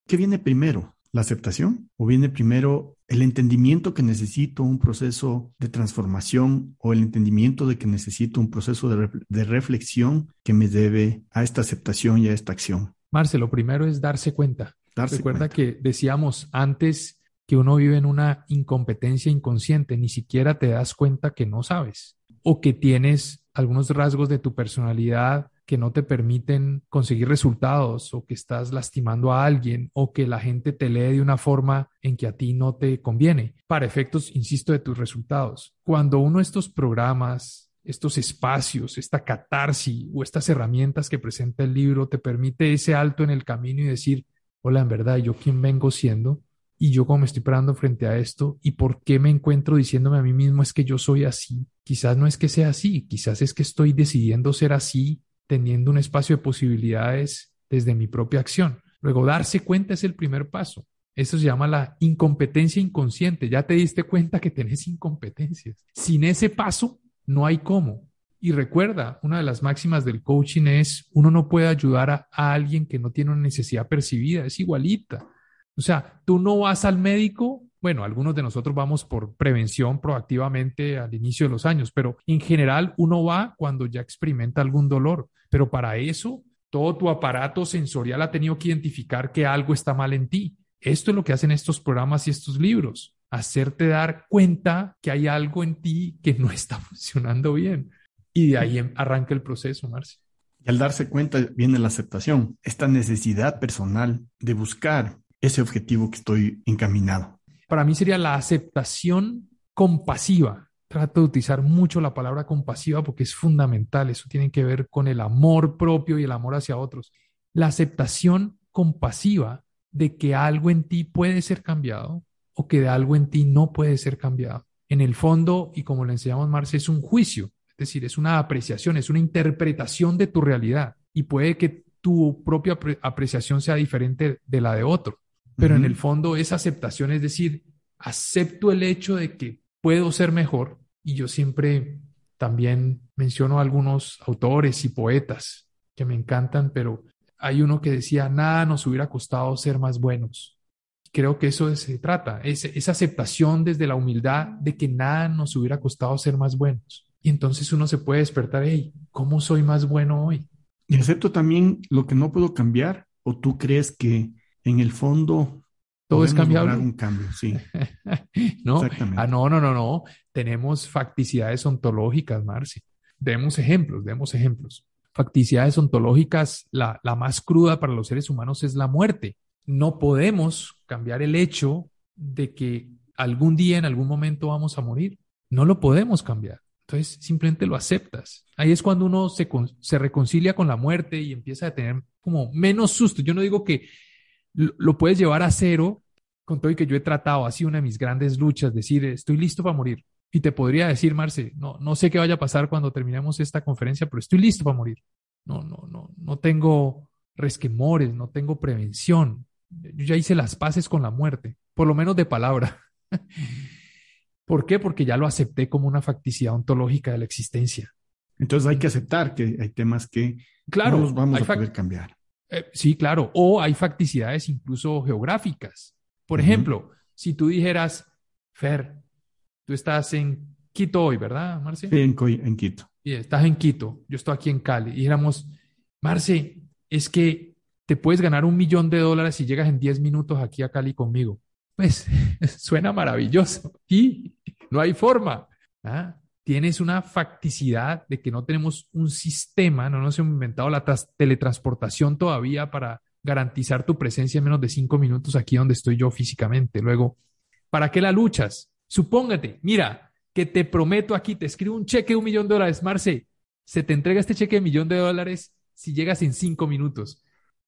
¿Qué 0.07 0.17
viene 0.17 0.39
primero? 0.39 0.95
¿La 1.11 1.21
aceptación? 1.21 1.89
¿O 1.97 2.05
viene 2.05 2.29
primero 2.29 2.97
el 3.07 3.21
entendimiento 3.21 3.93
que 3.93 4.01
necesito 4.01 4.63
un 4.63 4.79
proceso 4.79 5.53
de 5.59 5.67
transformación 5.67 6.75
o 6.79 6.93
el 6.93 6.99
entendimiento 6.99 7.67
de 7.67 7.77
que 7.77 7.85
necesito 7.85 8.39
un 8.39 8.49
proceso 8.49 8.89
de, 8.89 9.43
reflexión 9.43 10.33
que 10.43 10.53
me 10.53 10.69
debe 10.69 11.23
a 11.31 11.43
esta 11.43 11.61
aceptación 11.61 12.19
y 12.19 12.29
a 12.29 12.33
esta 12.33 12.53
acción? 12.53 12.95
Marce, 13.11 13.37
lo 13.37 13.49
primero 13.49 13.85
es 13.85 14.01
darse 14.01 14.33
cuenta. 14.33 14.75
Darse 14.95 15.17
Recuerda 15.17 15.49
que 15.49 15.77
decíamos 15.81 16.49
antes 16.51 17.21
que 17.45 17.57
uno 17.57 17.75
vive 17.75 17.97
en 17.97 18.05
una 18.05 18.45
incompetencia 18.47 19.31
inconsciente, 19.31 19.97
ni 19.97 20.09
siquiera 20.09 20.57
te 20.57 20.67
das 20.67 20.95
cuenta 20.95 21.31
que 21.33 21.45
no 21.45 21.63
sabes 21.63 22.17
o 22.43 22.61
que 22.61 22.73
tienes 22.73 23.45
algunos 23.53 23.89
rasgos 23.89 24.29
de 24.29 24.39
tu 24.39 24.55
personalidad 24.55 25.51
que 25.65 25.77
no 25.77 25.91
te 25.91 26.03
permiten 26.03 26.83
conseguir 26.89 27.29
resultados 27.29 28.13
o 28.13 28.25
que 28.25 28.33
estás 28.33 28.73
lastimando 28.73 29.31
a 29.31 29.45
alguien 29.45 29.89
o 29.93 30.11
que 30.11 30.27
la 30.27 30.39
gente 30.39 30.73
te 30.73 30.89
lee 30.89 31.13
de 31.13 31.21
una 31.21 31.37
forma 31.37 31.89
en 32.01 32.17
que 32.17 32.27
a 32.27 32.35
ti 32.35 32.53
no 32.53 32.75
te 32.75 33.01
conviene, 33.01 33.55
para 33.67 33.85
efectos, 33.85 34.35
insisto, 34.35 34.73
de 34.73 34.79
tus 34.79 34.97
resultados. 34.97 35.73
Cuando 35.83 36.19
uno 36.19 36.39
de 36.39 36.43
estos 36.43 36.67
programas, 36.67 37.70
estos 37.83 38.17
espacios, 38.17 38.97
esta 38.97 39.23
catarsis 39.23 40.07
o 40.13 40.23
estas 40.23 40.47
herramientas 40.49 41.09
que 41.09 41.19
presenta 41.19 41.63
el 41.63 41.73
libro 41.73 42.07
te 42.07 42.17
permite 42.17 42.73
ese 42.73 42.95
alto 42.95 43.23
en 43.23 43.29
el 43.29 43.43
camino 43.43 43.81
y 43.81 43.87
decir, 43.87 44.25
hola, 44.61 44.81
en 44.81 44.89
verdad, 44.89 45.17
¿yo 45.17 45.33
quién 45.33 45.61
vengo 45.61 45.91
siendo? 45.91 46.41
y 46.83 46.89
yo 46.89 47.05
cómo 47.05 47.19
me 47.19 47.25
estoy 47.25 47.43
parando 47.43 47.75
frente 47.75 48.07
a 48.07 48.17
esto 48.17 48.57
y 48.63 48.71
por 48.71 49.03
qué 49.03 49.19
me 49.19 49.29
encuentro 49.29 49.75
diciéndome 49.75 50.17
a 50.17 50.23
mí 50.23 50.33
mismo 50.33 50.63
es 50.63 50.73
que 50.73 50.83
yo 50.83 50.97
soy 50.97 51.25
así. 51.25 51.67
Quizás 51.83 52.17
no 52.17 52.25
es 52.25 52.39
que 52.39 52.49
sea 52.49 52.69
así, 52.69 53.03
quizás 53.07 53.43
es 53.43 53.53
que 53.53 53.61
estoy 53.61 53.93
decidiendo 53.93 54.51
ser 54.51 54.73
así, 54.73 55.21
teniendo 55.45 55.91
un 55.91 55.99
espacio 55.99 56.37
de 56.37 56.41
posibilidades 56.41 57.53
desde 57.69 57.93
mi 57.93 58.07
propia 58.07 58.39
acción. 58.39 58.79
Luego, 59.01 59.27
darse 59.27 59.59
cuenta 59.59 59.93
es 59.93 60.03
el 60.03 60.15
primer 60.15 60.49
paso. 60.49 60.87
Eso 61.15 61.37
se 61.37 61.43
llama 61.43 61.67
la 61.67 61.97
incompetencia 61.99 62.81
inconsciente. 62.81 63.47
Ya 63.47 63.61
te 63.61 63.75
diste 63.75 64.01
cuenta 64.01 64.39
que 64.39 64.49
tenés 64.49 64.87
incompetencias. 64.87 65.85
Sin 65.93 66.23
ese 66.23 66.49
paso, 66.49 67.00
no 67.25 67.45
hay 67.45 67.59
cómo. 67.59 68.09
Y 68.39 68.53
recuerda, 68.53 69.19
una 69.21 69.37
de 69.37 69.43
las 69.43 69.61
máximas 69.61 70.03
del 70.03 70.23
coaching 70.23 70.65
es, 70.65 71.07
uno 71.13 71.29
no 71.29 71.47
puede 71.47 71.67
ayudar 71.67 72.09
a, 72.09 72.27
alguien 72.31 72.87
que 72.87 72.97
no 72.97 73.11
tiene 73.11 73.31
una 73.31 73.41
necesidad 73.41 73.87
percibida, 73.87 74.45
es 74.45 74.59
igualita. 74.59 75.27
O 75.75 75.81
sea, 75.81 76.21
tú 76.25 76.39
no 76.39 76.57
vas 76.59 76.83
al 76.83 76.97
médico, 76.97 77.63
bueno, 77.79 78.03
algunos 78.03 78.33
de 78.33 78.41
nosotros 78.41 78.75
vamos 78.75 79.05
por 79.05 79.35
prevención 79.35 80.01
proactivamente 80.01 80.97
al 80.97 81.13
inicio 81.13 81.45
de 81.45 81.51
los 81.51 81.67
años, 81.67 81.91
pero 81.91 82.17
en 82.25 82.41
general 82.41 82.95
uno 82.97 83.23
va 83.23 83.53
cuando 83.57 83.85
ya 83.85 84.01
experimenta 84.01 84.61
algún 84.61 84.89
dolor, 84.89 85.29
pero 85.49 85.69
para 85.69 85.97
eso 85.97 86.43
todo 86.71 86.97
tu 86.97 87.09
aparato 87.09 87.63
sensorial 87.65 88.23
ha 88.23 88.31
tenido 88.31 88.57
que 88.57 88.69
identificar 88.69 89.31
que 89.31 89.45
algo 89.45 89.73
está 89.73 89.93
mal 89.93 90.13
en 90.13 90.27
ti. 90.27 90.57
Esto 90.79 91.11
es 91.11 91.15
lo 91.15 91.23
que 91.23 91.33
hacen 91.33 91.51
estos 91.51 91.79
programas 91.79 92.27
y 92.27 92.31
estos 92.31 92.59
libros, 92.59 93.15
hacerte 93.31 93.87
dar 93.87 94.25
cuenta 94.29 94.97
que 95.01 95.09
hay 95.09 95.27
algo 95.27 95.63
en 95.63 95.75
ti 95.75 96.19
que 96.21 96.35
no 96.35 96.51
está 96.51 96.79
funcionando 96.79 97.53
bien. 97.53 97.89
Y 98.33 98.51
de 98.51 98.57
ahí 98.57 98.77
em, 98.77 98.93
arranca 98.95 99.33
el 99.33 99.41
proceso, 99.41 99.89
Marcia. 99.89 100.19
Y 100.63 100.69
al 100.69 100.77
darse 100.77 101.09
cuenta 101.09 101.39
viene 101.55 101.79
la 101.79 101.87
aceptación, 101.87 102.59
esta 102.61 102.87
necesidad 102.87 103.59
personal 103.59 104.23
de 104.39 104.53
buscar 104.53 105.17
ese 105.39 105.61
objetivo 105.61 106.11
que 106.11 106.17
estoy 106.17 106.61
encaminado. 106.65 107.39
Para 107.67 107.83
mí 107.83 107.95
sería 107.95 108.19
la 108.19 108.35
aceptación 108.35 109.49
compasiva. 109.73 110.69
Trato 110.87 111.21
de 111.21 111.27
utilizar 111.27 111.61
mucho 111.61 111.99
la 111.99 112.13
palabra 112.13 112.45
compasiva 112.45 113.01
porque 113.01 113.23
es 113.23 113.33
fundamental. 113.33 114.09
Eso 114.09 114.25
tiene 114.29 114.51
que 114.51 114.63
ver 114.63 114.87
con 114.89 115.07
el 115.07 115.19
amor 115.19 115.77
propio 115.77 116.19
y 116.19 116.25
el 116.25 116.31
amor 116.31 116.53
hacia 116.53 116.77
otros. 116.77 117.11
La 117.53 117.67
aceptación 117.67 118.59
compasiva 118.71 119.63
de 119.91 120.15
que 120.17 120.35
algo 120.35 120.69
en 120.69 120.83
ti 120.83 121.05
puede 121.05 121.41
ser 121.41 121.63
cambiado 121.63 122.23
o 122.53 122.67
que 122.67 122.81
de 122.81 122.87
algo 122.87 123.15
en 123.15 123.29
ti 123.29 123.45
no 123.45 123.71
puede 123.71 123.97
ser 123.97 124.17
cambiado. 124.17 124.65
En 124.89 125.01
el 125.01 125.15
fondo, 125.15 125.71
y 125.73 125.83
como 125.83 126.05
le 126.05 126.13
enseñamos 126.13 126.49
Marce, 126.49 126.77
es 126.77 126.89
un 126.89 127.01
juicio, 127.01 127.51
es 127.69 127.77
decir, 127.77 128.03
es 128.05 128.17
una 128.17 128.37
apreciación, 128.37 128.97
es 128.97 129.09
una 129.09 129.19
interpretación 129.19 130.17
de 130.17 130.27
tu 130.27 130.41
realidad 130.41 130.95
y 131.13 131.23
puede 131.23 131.57
que 131.57 131.83
tu 132.01 132.43
propia 132.43 132.77
apreciación 133.01 133.61
sea 133.61 133.75
diferente 133.75 134.39
de 134.45 134.61
la 134.61 134.75
de 134.75 134.83
otro. 134.83 135.19
Pero 135.55 135.75
en 135.75 135.85
el 135.85 135.95
fondo 135.95 136.35
es 136.35 136.51
aceptación, 136.51 137.11
es 137.11 137.21
decir, 137.21 137.63
acepto 137.99 138.71
el 138.71 138.81
hecho 138.81 139.15
de 139.15 139.37
que 139.37 139.61
puedo 139.79 140.11
ser 140.11 140.31
mejor 140.31 140.79
y 141.03 141.13
yo 141.13 141.27
siempre 141.27 141.99
también 142.37 143.01
menciono 143.15 143.59
a 143.59 143.61
algunos 143.61 144.19
autores 144.25 144.83
y 144.85 144.89
poetas 144.89 145.67
que 145.95 146.05
me 146.05 146.15
encantan, 146.15 146.71
pero 146.73 147.03
hay 147.37 147.61
uno 147.61 147.81
que 147.81 147.91
decía, 147.91 148.29
nada 148.29 148.65
nos 148.65 148.87
hubiera 148.87 149.09
costado 149.09 149.55
ser 149.57 149.77
más 149.77 149.99
buenos. 149.99 150.57
Creo 151.11 151.37
que 151.37 151.47
eso 151.47 151.75
se 151.75 151.99
trata, 151.99 152.39
es, 152.41 152.65
esa 152.65 152.91
aceptación 152.91 153.63
desde 153.63 153.87
la 153.87 153.95
humildad 153.95 154.47
de 154.47 154.77
que 154.77 154.87
nada 154.87 155.27
nos 155.27 155.55
hubiera 155.55 155.79
costado 155.79 156.17
ser 156.17 156.37
más 156.37 156.57
buenos. 156.57 157.05
Y 157.21 157.29
entonces 157.29 157.71
uno 157.73 157.85
se 157.85 157.97
puede 157.97 158.21
despertar, 158.21 158.63
hey, 158.63 158.93
¿cómo 159.11 159.41
soy 159.41 159.61
más 159.61 159.87
bueno 159.87 160.25
hoy? 160.25 160.47
Y 160.87 160.97
acepto 160.97 161.31
también 161.31 161.81
lo 161.89 162.07
que 162.07 162.15
no 162.15 162.31
puedo 162.31 162.53
cambiar, 162.53 163.05
o 163.23 163.37
tú 163.37 163.57
crees 163.57 163.95
que 163.95 164.31
en 164.63 164.79
el 164.79 164.91
fondo 164.91 165.61
todo 166.11 166.25
es 166.25 166.33
cambiable. 166.33 166.75
Un 166.75 166.91
cambio, 166.91 167.31
sí. 167.31 167.55
no, 168.65 168.81
ah, 169.15 169.27
no, 169.27 169.47
no, 169.47 169.61
no, 169.61 169.73
no. 169.73 170.03
Tenemos 170.33 170.89
facticidades 170.89 171.65
ontológicas, 171.65 172.43
Marci. 172.43 172.81
Demos 173.17 173.57
ejemplos, 173.59 174.03
demos 174.03 174.33
ejemplos. 174.33 174.85
Facticidades 175.13 175.77
ontológicas, 175.77 176.67
la, 176.71 176.99
la 177.03 177.15
más 177.15 177.39
cruda 177.39 177.79
para 177.79 177.93
los 177.93 178.07
seres 178.07 178.29
humanos 178.29 178.61
es 178.63 178.75
la 178.75 178.87
muerte. 178.87 179.37
No 179.65 179.99
podemos 179.99 180.81
cambiar 180.85 181.21
el 181.21 181.35
hecho 181.35 181.89
de 182.15 182.53
que 182.53 182.89
algún 183.15 183.55
día, 183.55 183.77
en 183.77 183.85
algún 183.85 184.07
momento 184.07 184.47
vamos 184.47 184.77
a 184.77 184.81
morir. 184.81 185.19
No 185.49 185.65
lo 185.65 185.79
podemos 185.79 186.23
cambiar. 186.23 186.61
Entonces, 186.87 187.17
simplemente 187.21 187.65
lo 187.65 187.75
aceptas. 187.75 188.45
Ahí 188.57 188.71
es 188.71 188.83
cuando 188.83 189.05
uno 189.05 189.29
se, 189.29 189.47
se 189.79 189.99
reconcilia 189.99 190.53
con 190.53 190.67
la 190.67 190.75
muerte 190.75 191.21
y 191.21 191.31
empieza 191.31 191.67
a 191.67 191.75
tener 191.75 192.03
como 192.19 192.51
menos 192.53 192.91
susto. 192.91 193.21
Yo 193.21 193.33
no 193.33 193.41
digo 193.41 193.63
que 193.63 193.87
lo 194.53 194.97
puedes 194.97 195.17
llevar 195.17 195.43
a 195.43 195.51
cero 195.51 196.03
con 196.43 196.59
todo 196.59 196.71
y 196.71 196.75
que 196.75 196.85
yo 196.85 196.95
he 196.95 196.99
tratado, 196.99 197.49
sido 197.51 197.69
una 197.69 197.77
de 197.77 197.83
mis 197.83 197.97
grandes 197.97 198.37
luchas, 198.37 198.73
decir, 198.73 199.05
estoy 199.05 199.37
listo 199.37 199.63
para 199.63 199.75
morir. 199.75 200.03
Y 200.31 200.39
te 200.39 200.51
podría 200.51 200.87
decir, 200.87 201.13
Marce, 201.13 201.53
no, 201.55 201.77
no 201.79 201.95
sé 201.95 202.09
qué 202.09 202.17
vaya 202.17 202.35
a 202.35 202.39
pasar 202.39 202.69
cuando 202.69 202.91
terminemos 202.91 203.39
esta 203.39 203.63
conferencia, 203.63 204.07
pero 204.07 204.19
estoy 204.19 204.39
listo 204.39 204.63
para 204.63 204.77
morir. 204.77 204.97
No, 205.45 205.61
no, 205.61 205.87
no, 205.89 206.09
no 206.17 206.39
tengo 206.39 207.09
resquemores, 207.35 208.13
no 208.13 208.29
tengo 208.29 208.59
prevención. 208.59 209.45
Yo 209.95 210.05
ya 210.05 210.15
hice 210.15 210.35
las 210.35 210.55
paces 210.55 210.89
con 210.89 211.01
la 211.01 211.11
muerte, 211.11 211.57
por 211.73 211.87
lo 211.87 211.95
menos 211.95 212.15
de 212.15 212.25
palabra. 212.25 212.79
¿Por 214.45 214.65
qué? 214.65 214.79
Porque 214.79 215.05
ya 215.05 215.17
lo 215.17 215.25
acepté 215.25 215.69
como 215.69 215.87
una 215.87 216.01
facticidad 216.01 216.53
ontológica 216.53 217.11
de 217.11 217.19
la 217.19 217.25
existencia. 217.25 217.93
Entonces 218.37 218.67
hay 218.67 218.77
que 218.77 218.87
aceptar 218.87 219.35
que 219.35 219.57
hay 219.59 219.69
temas 219.69 220.07
que 220.07 220.37
claro, 220.69 220.97
no 220.97 221.13
vamos 221.13 221.41
a 221.41 221.45
poder 221.45 221.71
cambiar. 221.71 222.15
Eh, 222.49 222.65
sí, 222.73 222.95
claro. 222.95 223.31
O 223.33 223.61
hay 223.61 223.73
facticidades 223.73 224.49
incluso 224.49 225.01
geográficas. 225.03 225.95
Por 226.25 226.41
ejemplo, 226.41 226.91
si 227.13 227.33
tú 227.33 227.47
dijeras, 227.47 228.05
Fer, 228.53 228.95
tú 229.65 229.73
estás 229.73 230.13
en 230.13 230.55
Quito 230.73 231.03
hoy, 231.03 231.17
¿verdad, 231.17 231.61
Marce? 231.61 231.89
Sí, 231.89 231.99
en, 231.99 232.55
Quito. 232.55 232.89
Y 233.03 233.13
estás 233.13 233.45
en 233.45 233.55
Quito, 233.55 234.01
yo 234.07 234.15
estoy 234.15 234.33
aquí 234.33 234.49
en 234.49 234.59
Cali. 234.59 234.91
Y 234.91 234.95
dijéramos, 234.95 235.47
Marce, 236.01 236.61
es 236.89 237.09
que 237.09 237.50
te 237.91 237.97
puedes 237.97 238.21
ganar 238.21 238.45
un 238.45 238.55
millón 238.55 238.89
de 238.89 238.99
dólares 238.99 239.35
si 239.35 239.45
llegas 239.45 239.67
en 239.67 239.77
10 239.77 239.99
minutos 239.99 240.39
aquí 240.39 240.63
a 240.63 240.69
Cali 240.69 240.93
conmigo. 240.93 241.41
Pues 241.75 242.07
suena 242.57 242.93
maravilloso. 242.93 243.73
Y 243.85 244.33
no 244.69 244.79
hay 244.79 244.93
forma. 244.93 245.45
¿ah? 245.83 246.15
tienes 246.45 246.79
una 246.79 247.01
facticidad 247.01 248.05
de 248.07 248.21
que 248.21 248.31
no 248.31 248.45
tenemos 248.45 248.87
un 248.93 249.09
sistema, 249.09 249.89
no 249.89 249.99
nos 249.99 250.17
hemos 250.19 250.31
inventado 250.31 250.69
la 250.69 250.85
teletransportación 251.17 252.17
todavía 252.17 252.71
para 252.71 253.01
garantizar 253.23 253.85
tu 253.85 253.97
presencia 253.97 254.37
en 254.37 254.45
menos 254.45 254.61
de 254.61 254.69
cinco 254.69 254.97
minutos 254.97 255.35
aquí 255.35 255.57
donde 255.57 255.73
estoy 255.73 255.97
yo 255.97 256.09
físicamente. 256.11 256.81
Luego, 256.81 257.17
¿para 257.69 257.91
qué 257.91 257.99
la 257.99 258.13
luchas? 258.13 258.71
Supóngate, 258.87 259.59
mira, 259.63 260.13
que 260.33 260.45
te 260.45 260.63
prometo 260.63 261.13
aquí, 261.13 261.35
te 261.35 261.45
escribo 261.45 261.75
un 261.75 261.85
cheque 261.85 262.13
de 262.13 262.17
un 262.17 262.23
millón 262.23 262.47
de 262.47 262.53
dólares, 262.53 262.83
Marce, 262.83 263.27
se 263.65 263.83
te 263.83 263.91
entrega 263.91 264.21
este 264.21 264.33
cheque 264.33 264.55
de 264.55 264.61
millón 264.61 264.87
de 264.87 264.95
dólares 264.95 265.53
si 265.73 265.93
llegas 265.93 266.21
en 266.21 266.31
cinco 266.31 266.67
minutos. 266.67 267.21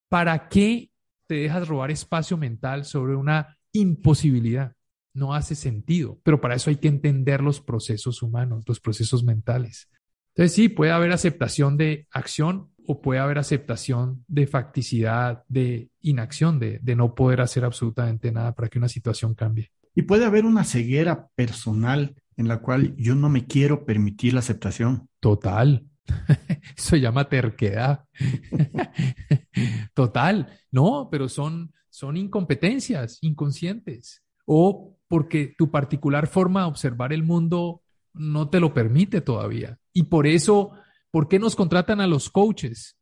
¿Para 0.10 0.48
qué 0.50 0.92
te 1.28 1.36
dejas 1.36 1.68
robar 1.68 1.92
espacio 1.92 2.38
mental 2.38 2.86
sobre 2.86 3.16
una 3.16 3.58
imposibilidad? 3.72 4.74
no 5.14 5.34
hace 5.34 5.56
sentido, 5.56 6.20
pero 6.24 6.42
para 6.42 6.56
eso 6.56 6.70
hay 6.70 6.78
que 6.78 6.88
entender 6.88 7.42
los 7.42 7.62
procesos 7.62 8.22
humanos, 8.22 8.64
los 8.68 8.80
procesos 8.80 9.24
mentales. 9.24 9.90
Entonces 10.36 10.56
sí, 10.56 10.70
puede 10.70 10.92
haber 10.92 11.12
aceptación 11.12 11.78
de 11.78 12.08
acción 12.12 12.72
o 12.86 13.02
puede 13.02 13.20
haber 13.20 13.38
aceptación 13.38 14.26
de 14.28 14.48
facticidad, 14.48 15.44
de 15.48 15.90
inacción, 16.02 16.60
de, 16.60 16.80
de 16.82 16.96
no 16.96 17.14
poder 17.14 17.42
hacer 17.42 17.64
absolutamente 17.64 18.32
nada 18.32 18.54
para 18.54 18.68
que 18.68 18.80
una 18.80 18.90
situación 18.90 19.36
cambie. 19.36 19.72
Y 19.96 20.02
puede 20.02 20.26
haber 20.26 20.46
una 20.46 20.64
ceguera 20.64 21.30
personal 21.36 22.16
en 22.36 22.48
la 22.48 22.62
cual 22.62 22.96
yo 22.98 23.14
no 23.14 23.30
me 23.30 23.46
quiero 23.46 23.86
permitir 23.86 24.34
la 24.34 24.40
aceptación. 24.40 25.08
Total. 25.20 25.86
Eso 26.78 26.96
llama 26.96 27.30
terquedad. 27.30 28.06
Total. 29.94 30.60
No, 30.72 31.10
pero 31.12 31.30
son, 31.30 31.74
son 31.90 32.18
incompetencias 32.18 33.20
inconscientes 33.22 34.24
o 34.46 34.98
porque 35.08 35.54
tu 35.58 35.72
particular 35.72 36.28
forma 36.28 36.62
de 36.62 36.68
observar 36.68 37.14
el 37.14 37.24
mundo 37.24 37.82
no 38.14 38.50
te 38.50 38.60
lo 38.60 38.74
permite 38.74 39.22
todavía. 39.22 39.78
Y 39.94 40.04
por 40.04 40.28
eso, 40.28 40.72
¿por 41.12 41.28
qué 41.28 41.40
nos 41.40 41.56
contratan 41.56 42.02
a 42.02 42.08
los 42.08 42.30
coaches? 42.30 42.98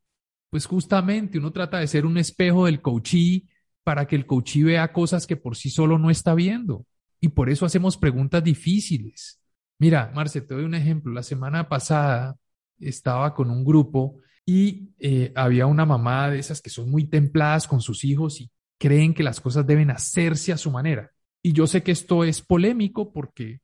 Pues 0.50 0.66
justamente 0.66 1.38
uno 1.38 1.52
trata 1.52 1.80
de 1.80 1.88
ser 1.88 2.06
un 2.06 2.18
espejo 2.18 2.66
del 2.66 2.82
coachee 2.82 3.48
para 3.84 4.06
que 4.06 4.16
el 4.16 4.26
coachee 4.26 4.64
vea 4.64 4.92
cosas 4.92 5.26
que 5.26 5.38
por 5.38 5.56
sí 5.56 5.70
solo 5.70 5.98
no 5.98 6.10
está 6.10 6.36
viendo. 6.36 6.86
Y 7.20 7.30
por 7.30 7.50
eso 7.50 7.66
hacemos 7.66 7.98
preguntas 7.98 8.44
difíciles. 8.44 9.40
Mira, 9.80 10.12
Marce, 10.14 10.42
te 10.42 10.54
doy 10.54 10.64
un 10.64 10.76
ejemplo. 10.76 11.14
La 11.14 11.24
semana 11.24 11.70
pasada 11.70 12.36
estaba 12.82 13.34
con 13.34 13.50
un 13.50 13.64
grupo 13.64 14.18
y 14.46 14.90
eh, 15.00 15.32
había 15.36 15.66
una 15.66 15.86
mamá 15.86 16.30
de 16.30 16.40
esas 16.40 16.62
que 16.62 16.70
son 16.70 16.90
muy 16.90 17.06
templadas 17.06 17.68
con 17.68 17.82
sus 17.82 18.04
hijos 18.04 18.42
y 18.42 18.52
creen 18.78 19.14
que 19.14 19.24
las 19.24 19.40
cosas 19.40 19.66
deben 19.66 19.92
hacerse 19.92 20.52
a 20.52 20.58
su 20.58 20.72
manera. 20.72 21.12
Y 21.44 21.54
yo 21.54 21.68
sé 21.68 21.84
que 21.84 21.92
esto 21.92 22.24
es 22.24 22.42
polémico 22.42 23.14
porque 23.14 23.62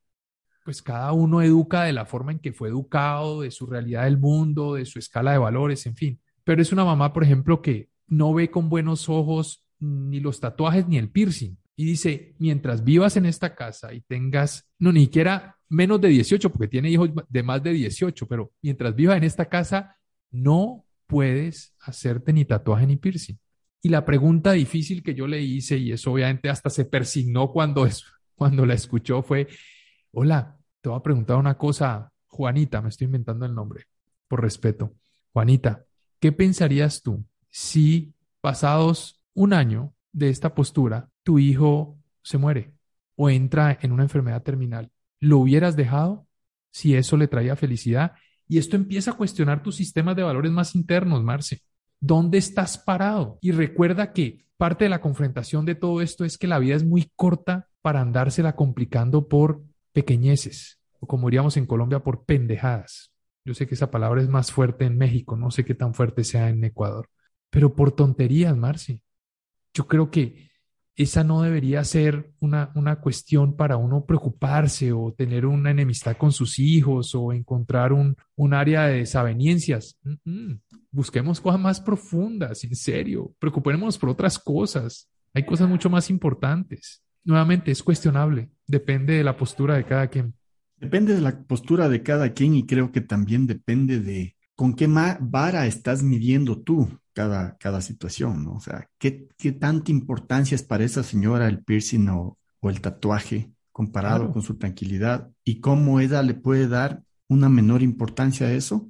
pues 0.64 0.82
cada 0.82 1.12
uno 1.12 1.40
educa 1.42 1.84
de 1.84 1.92
la 1.92 2.04
forma 2.04 2.32
en 2.32 2.40
que 2.40 2.52
fue 2.52 2.68
educado, 2.68 3.40
de 3.40 3.50
su 3.50 3.66
realidad 3.66 4.04
del 4.04 4.18
mundo, 4.18 4.74
de 4.74 4.84
su 4.84 4.98
escala 4.98 5.32
de 5.32 5.38
valores, 5.38 5.86
en 5.86 5.96
fin. 5.96 6.20
Pero 6.44 6.60
es 6.60 6.72
una 6.72 6.84
mamá, 6.84 7.12
por 7.12 7.24
ejemplo, 7.24 7.62
que 7.62 7.88
no 8.06 8.34
ve 8.34 8.50
con 8.50 8.68
buenos 8.68 9.08
ojos 9.08 9.64
ni 9.80 10.20
los 10.20 10.40
tatuajes 10.40 10.86
ni 10.86 10.98
el 10.98 11.10
piercing. 11.10 11.56
Y 11.76 11.84
dice, 11.84 12.34
mientras 12.38 12.84
vivas 12.84 13.16
en 13.16 13.26
esta 13.26 13.54
casa 13.54 13.94
y 13.94 14.00
tengas, 14.00 14.68
no, 14.78 14.92
ni 14.92 15.04
siquiera 15.04 15.57
menos 15.68 16.00
de 16.00 16.08
18, 16.08 16.50
porque 16.50 16.68
tiene 16.68 16.90
hijos 16.90 17.10
de 17.28 17.42
más 17.42 17.62
de 17.62 17.72
18, 17.72 18.26
pero 18.26 18.52
mientras 18.62 18.94
vivas 18.94 19.16
en 19.16 19.24
esta 19.24 19.48
casa, 19.48 19.96
no 20.30 20.84
puedes 21.06 21.74
hacerte 21.80 22.32
ni 22.32 22.44
tatuaje 22.44 22.86
ni 22.86 22.96
piercing. 22.96 23.36
Y 23.80 23.88
la 23.90 24.04
pregunta 24.04 24.52
difícil 24.52 25.02
que 25.02 25.14
yo 25.14 25.26
le 25.26 25.40
hice, 25.40 25.76
y 25.78 25.92
eso 25.92 26.12
obviamente 26.12 26.50
hasta 26.50 26.70
se 26.70 26.84
persignó 26.84 27.52
cuando, 27.52 27.86
cuando 28.34 28.66
la 28.66 28.74
escuchó, 28.74 29.22
fue, 29.22 29.48
hola, 30.12 30.58
te 30.80 30.88
voy 30.88 30.98
a 30.98 31.02
preguntar 31.02 31.36
una 31.36 31.56
cosa, 31.56 32.12
Juanita, 32.26 32.82
me 32.82 32.88
estoy 32.88 33.06
inventando 33.06 33.46
el 33.46 33.54
nombre, 33.54 33.84
por 34.26 34.42
respeto. 34.42 34.94
Juanita, 35.32 35.84
¿qué 36.20 36.32
pensarías 36.32 37.02
tú 37.02 37.24
si 37.50 38.14
pasados 38.40 39.22
un 39.34 39.52
año 39.52 39.94
de 40.12 40.30
esta 40.30 40.54
postura, 40.54 41.08
tu 41.22 41.38
hijo 41.38 41.98
se 42.22 42.38
muere 42.38 42.72
o 43.16 43.30
entra 43.30 43.78
en 43.80 43.92
una 43.92 44.02
enfermedad 44.02 44.42
terminal? 44.42 44.90
¿Lo 45.20 45.38
hubieras 45.38 45.76
dejado 45.76 46.26
si 46.70 46.94
eso 46.94 47.16
le 47.16 47.28
traía 47.28 47.56
felicidad? 47.56 48.12
Y 48.46 48.58
esto 48.58 48.76
empieza 48.76 49.12
a 49.12 49.16
cuestionar 49.16 49.62
tus 49.62 49.76
sistemas 49.76 50.16
de 50.16 50.22
valores 50.22 50.52
más 50.52 50.74
internos, 50.74 51.22
Marce. 51.22 51.62
¿dónde 52.00 52.38
estás 52.38 52.78
parado? 52.78 53.38
Y 53.40 53.52
recuerda 53.52 54.12
que 54.12 54.46
parte 54.56 54.84
de 54.84 54.90
la 54.90 55.00
confrontación 55.00 55.64
de 55.64 55.74
todo 55.74 56.00
esto 56.00 56.24
es 56.24 56.38
que 56.38 56.46
la 56.46 56.58
vida 56.58 56.76
es 56.76 56.84
muy 56.84 57.10
corta 57.16 57.68
para 57.82 58.00
andársela 58.00 58.56
complicando 58.56 59.28
por 59.28 59.62
pequeñeces, 59.92 60.80
o 61.00 61.06
como 61.06 61.28
diríamos 61.28 61.56
en 61.56 61.66
Colombia, 61.66 62.00
por 62.00 62.24
pendejadas. 62.24 63.12
Yo 63.44 63.54
sé 63.54 63.66
que 63.66 63.74
esa 63.74 63.90
palabra 63.90 64.20
es 64.20 64.28
más 64.28 64.52
fuerte 64.52 64.84
en 64.84 64.98
México, 64.98 65.36
no 65.36 65.50
sé 65.50 65.64
qué 65.64 65.74
tan 65.74 65.94
fuerte 65.94 66.24
sea 66.24 66.48
en 66.48 66.62
Ecuador, 66.64 67.08
pero 67.50 67.74
por 67.74 67.92
tonterías, 67.92 68.56
Marci. 68.56 69.02
Yo 69.72 69.86
creo 69.86 70.10
que 70.10 70.47
esa 70.98 71.22
no 71.22 71.42
debería 71.42 71.84
ser 71.84 72.32
una, 72.40 72.72
una 72.74 72.96
cuestión 72.96 73.54
para 73.56 73.76
uno 73.76 74.04
preocuparse 74.04 74.92
o 74.92 75.14
tener 75.16 75.46
una 75.46 75.70
enemistad 75.70 76.16
con 76.16 76.32
sus 76.32 76.58
hijos 76.58 77.14
o 77.14 77.32
encontrar 77.32 77.92
un, 77.92 78.16
un 78.34 78.52
área 78.52 78.86
de 78.86 78.98
desavenencias. 78.98 79.96
Busquemos 80.90 81.40
cosas 81.40 81.60
más 81.60 81.80
profundas, 81.80 82.64
en 82.64 82.74
serio. 82.74 83.32
Preocupémonos 83.38 83.96
por 83.96 84.08
otras 84.08 84.40
cosas. 84.40 85.08
Hay 85.32 85.46
cosas 85.46 85.68
mucho 85.68 85.88
más 85.88 86.10
importantes. 86.10 87.00
Nuevamente, 87.22 87.70
es 87.70 87.80
cuestionable. 87.84 88.50
Depende 88.66 89.12
de 89.12 89.22
la 89.22 89.36
postura 89.36 89.76
de 89.76 89.84
cada 89.84 90.08
quien. 90.08 90.34
Depende 90.78 91.14
de 91.14 91.20
la 91.20 91.44
postura 91.44 91.88
de 91.88 92.02
cada 92.02 92.34
quien 92.34 92.56
y 92.56 92.66
creo 92.66 92.90
que 92.90 93.02
también 93.02 93.46
depende 93.46 94.00
de 94.00 94.34
con 94.56 94.74
qué 94.74 94.88
vara 95.20 95.68
estás 95.68 96.02
midiendo 96.02 96.58
tú 96.60 96.88
cada, 97.18 97.56
cada 97.58 97.80
situación, 97.80 98.44
¿no? 98.44 98.52
O 98.52 98.60
sea, 98.60 98.88
¿qué, 98.96 99.26
¿qué, 99.36 99.50
tanta 99.50 99.90
importancia 99.90 100.54
es 100.54 100.62
para 100.62 100.84
esa 100.84 101.02
señora 101.02 101.48
el 101.48 101.64
piercing 101.64 102.06
o, 102.10 102.38
el 102.62 102.80
tatuaje 102.80 103.50
comparado 103.72 104.30
con 104.30 104.42
su 104.42 104.56
tranquilidad? 104.56 105.28
¿Y 105.42 105.58
cómo 105.58 105.98
ella 105.98 106.22
le 106.22 106.34
puede 106.34 106.68
dar 106.68 107.02
una 107.26 107.48
menor 107.48 107.82
importancia 107.82 108.46
a 108.46 108.52
eso 108.52 108.88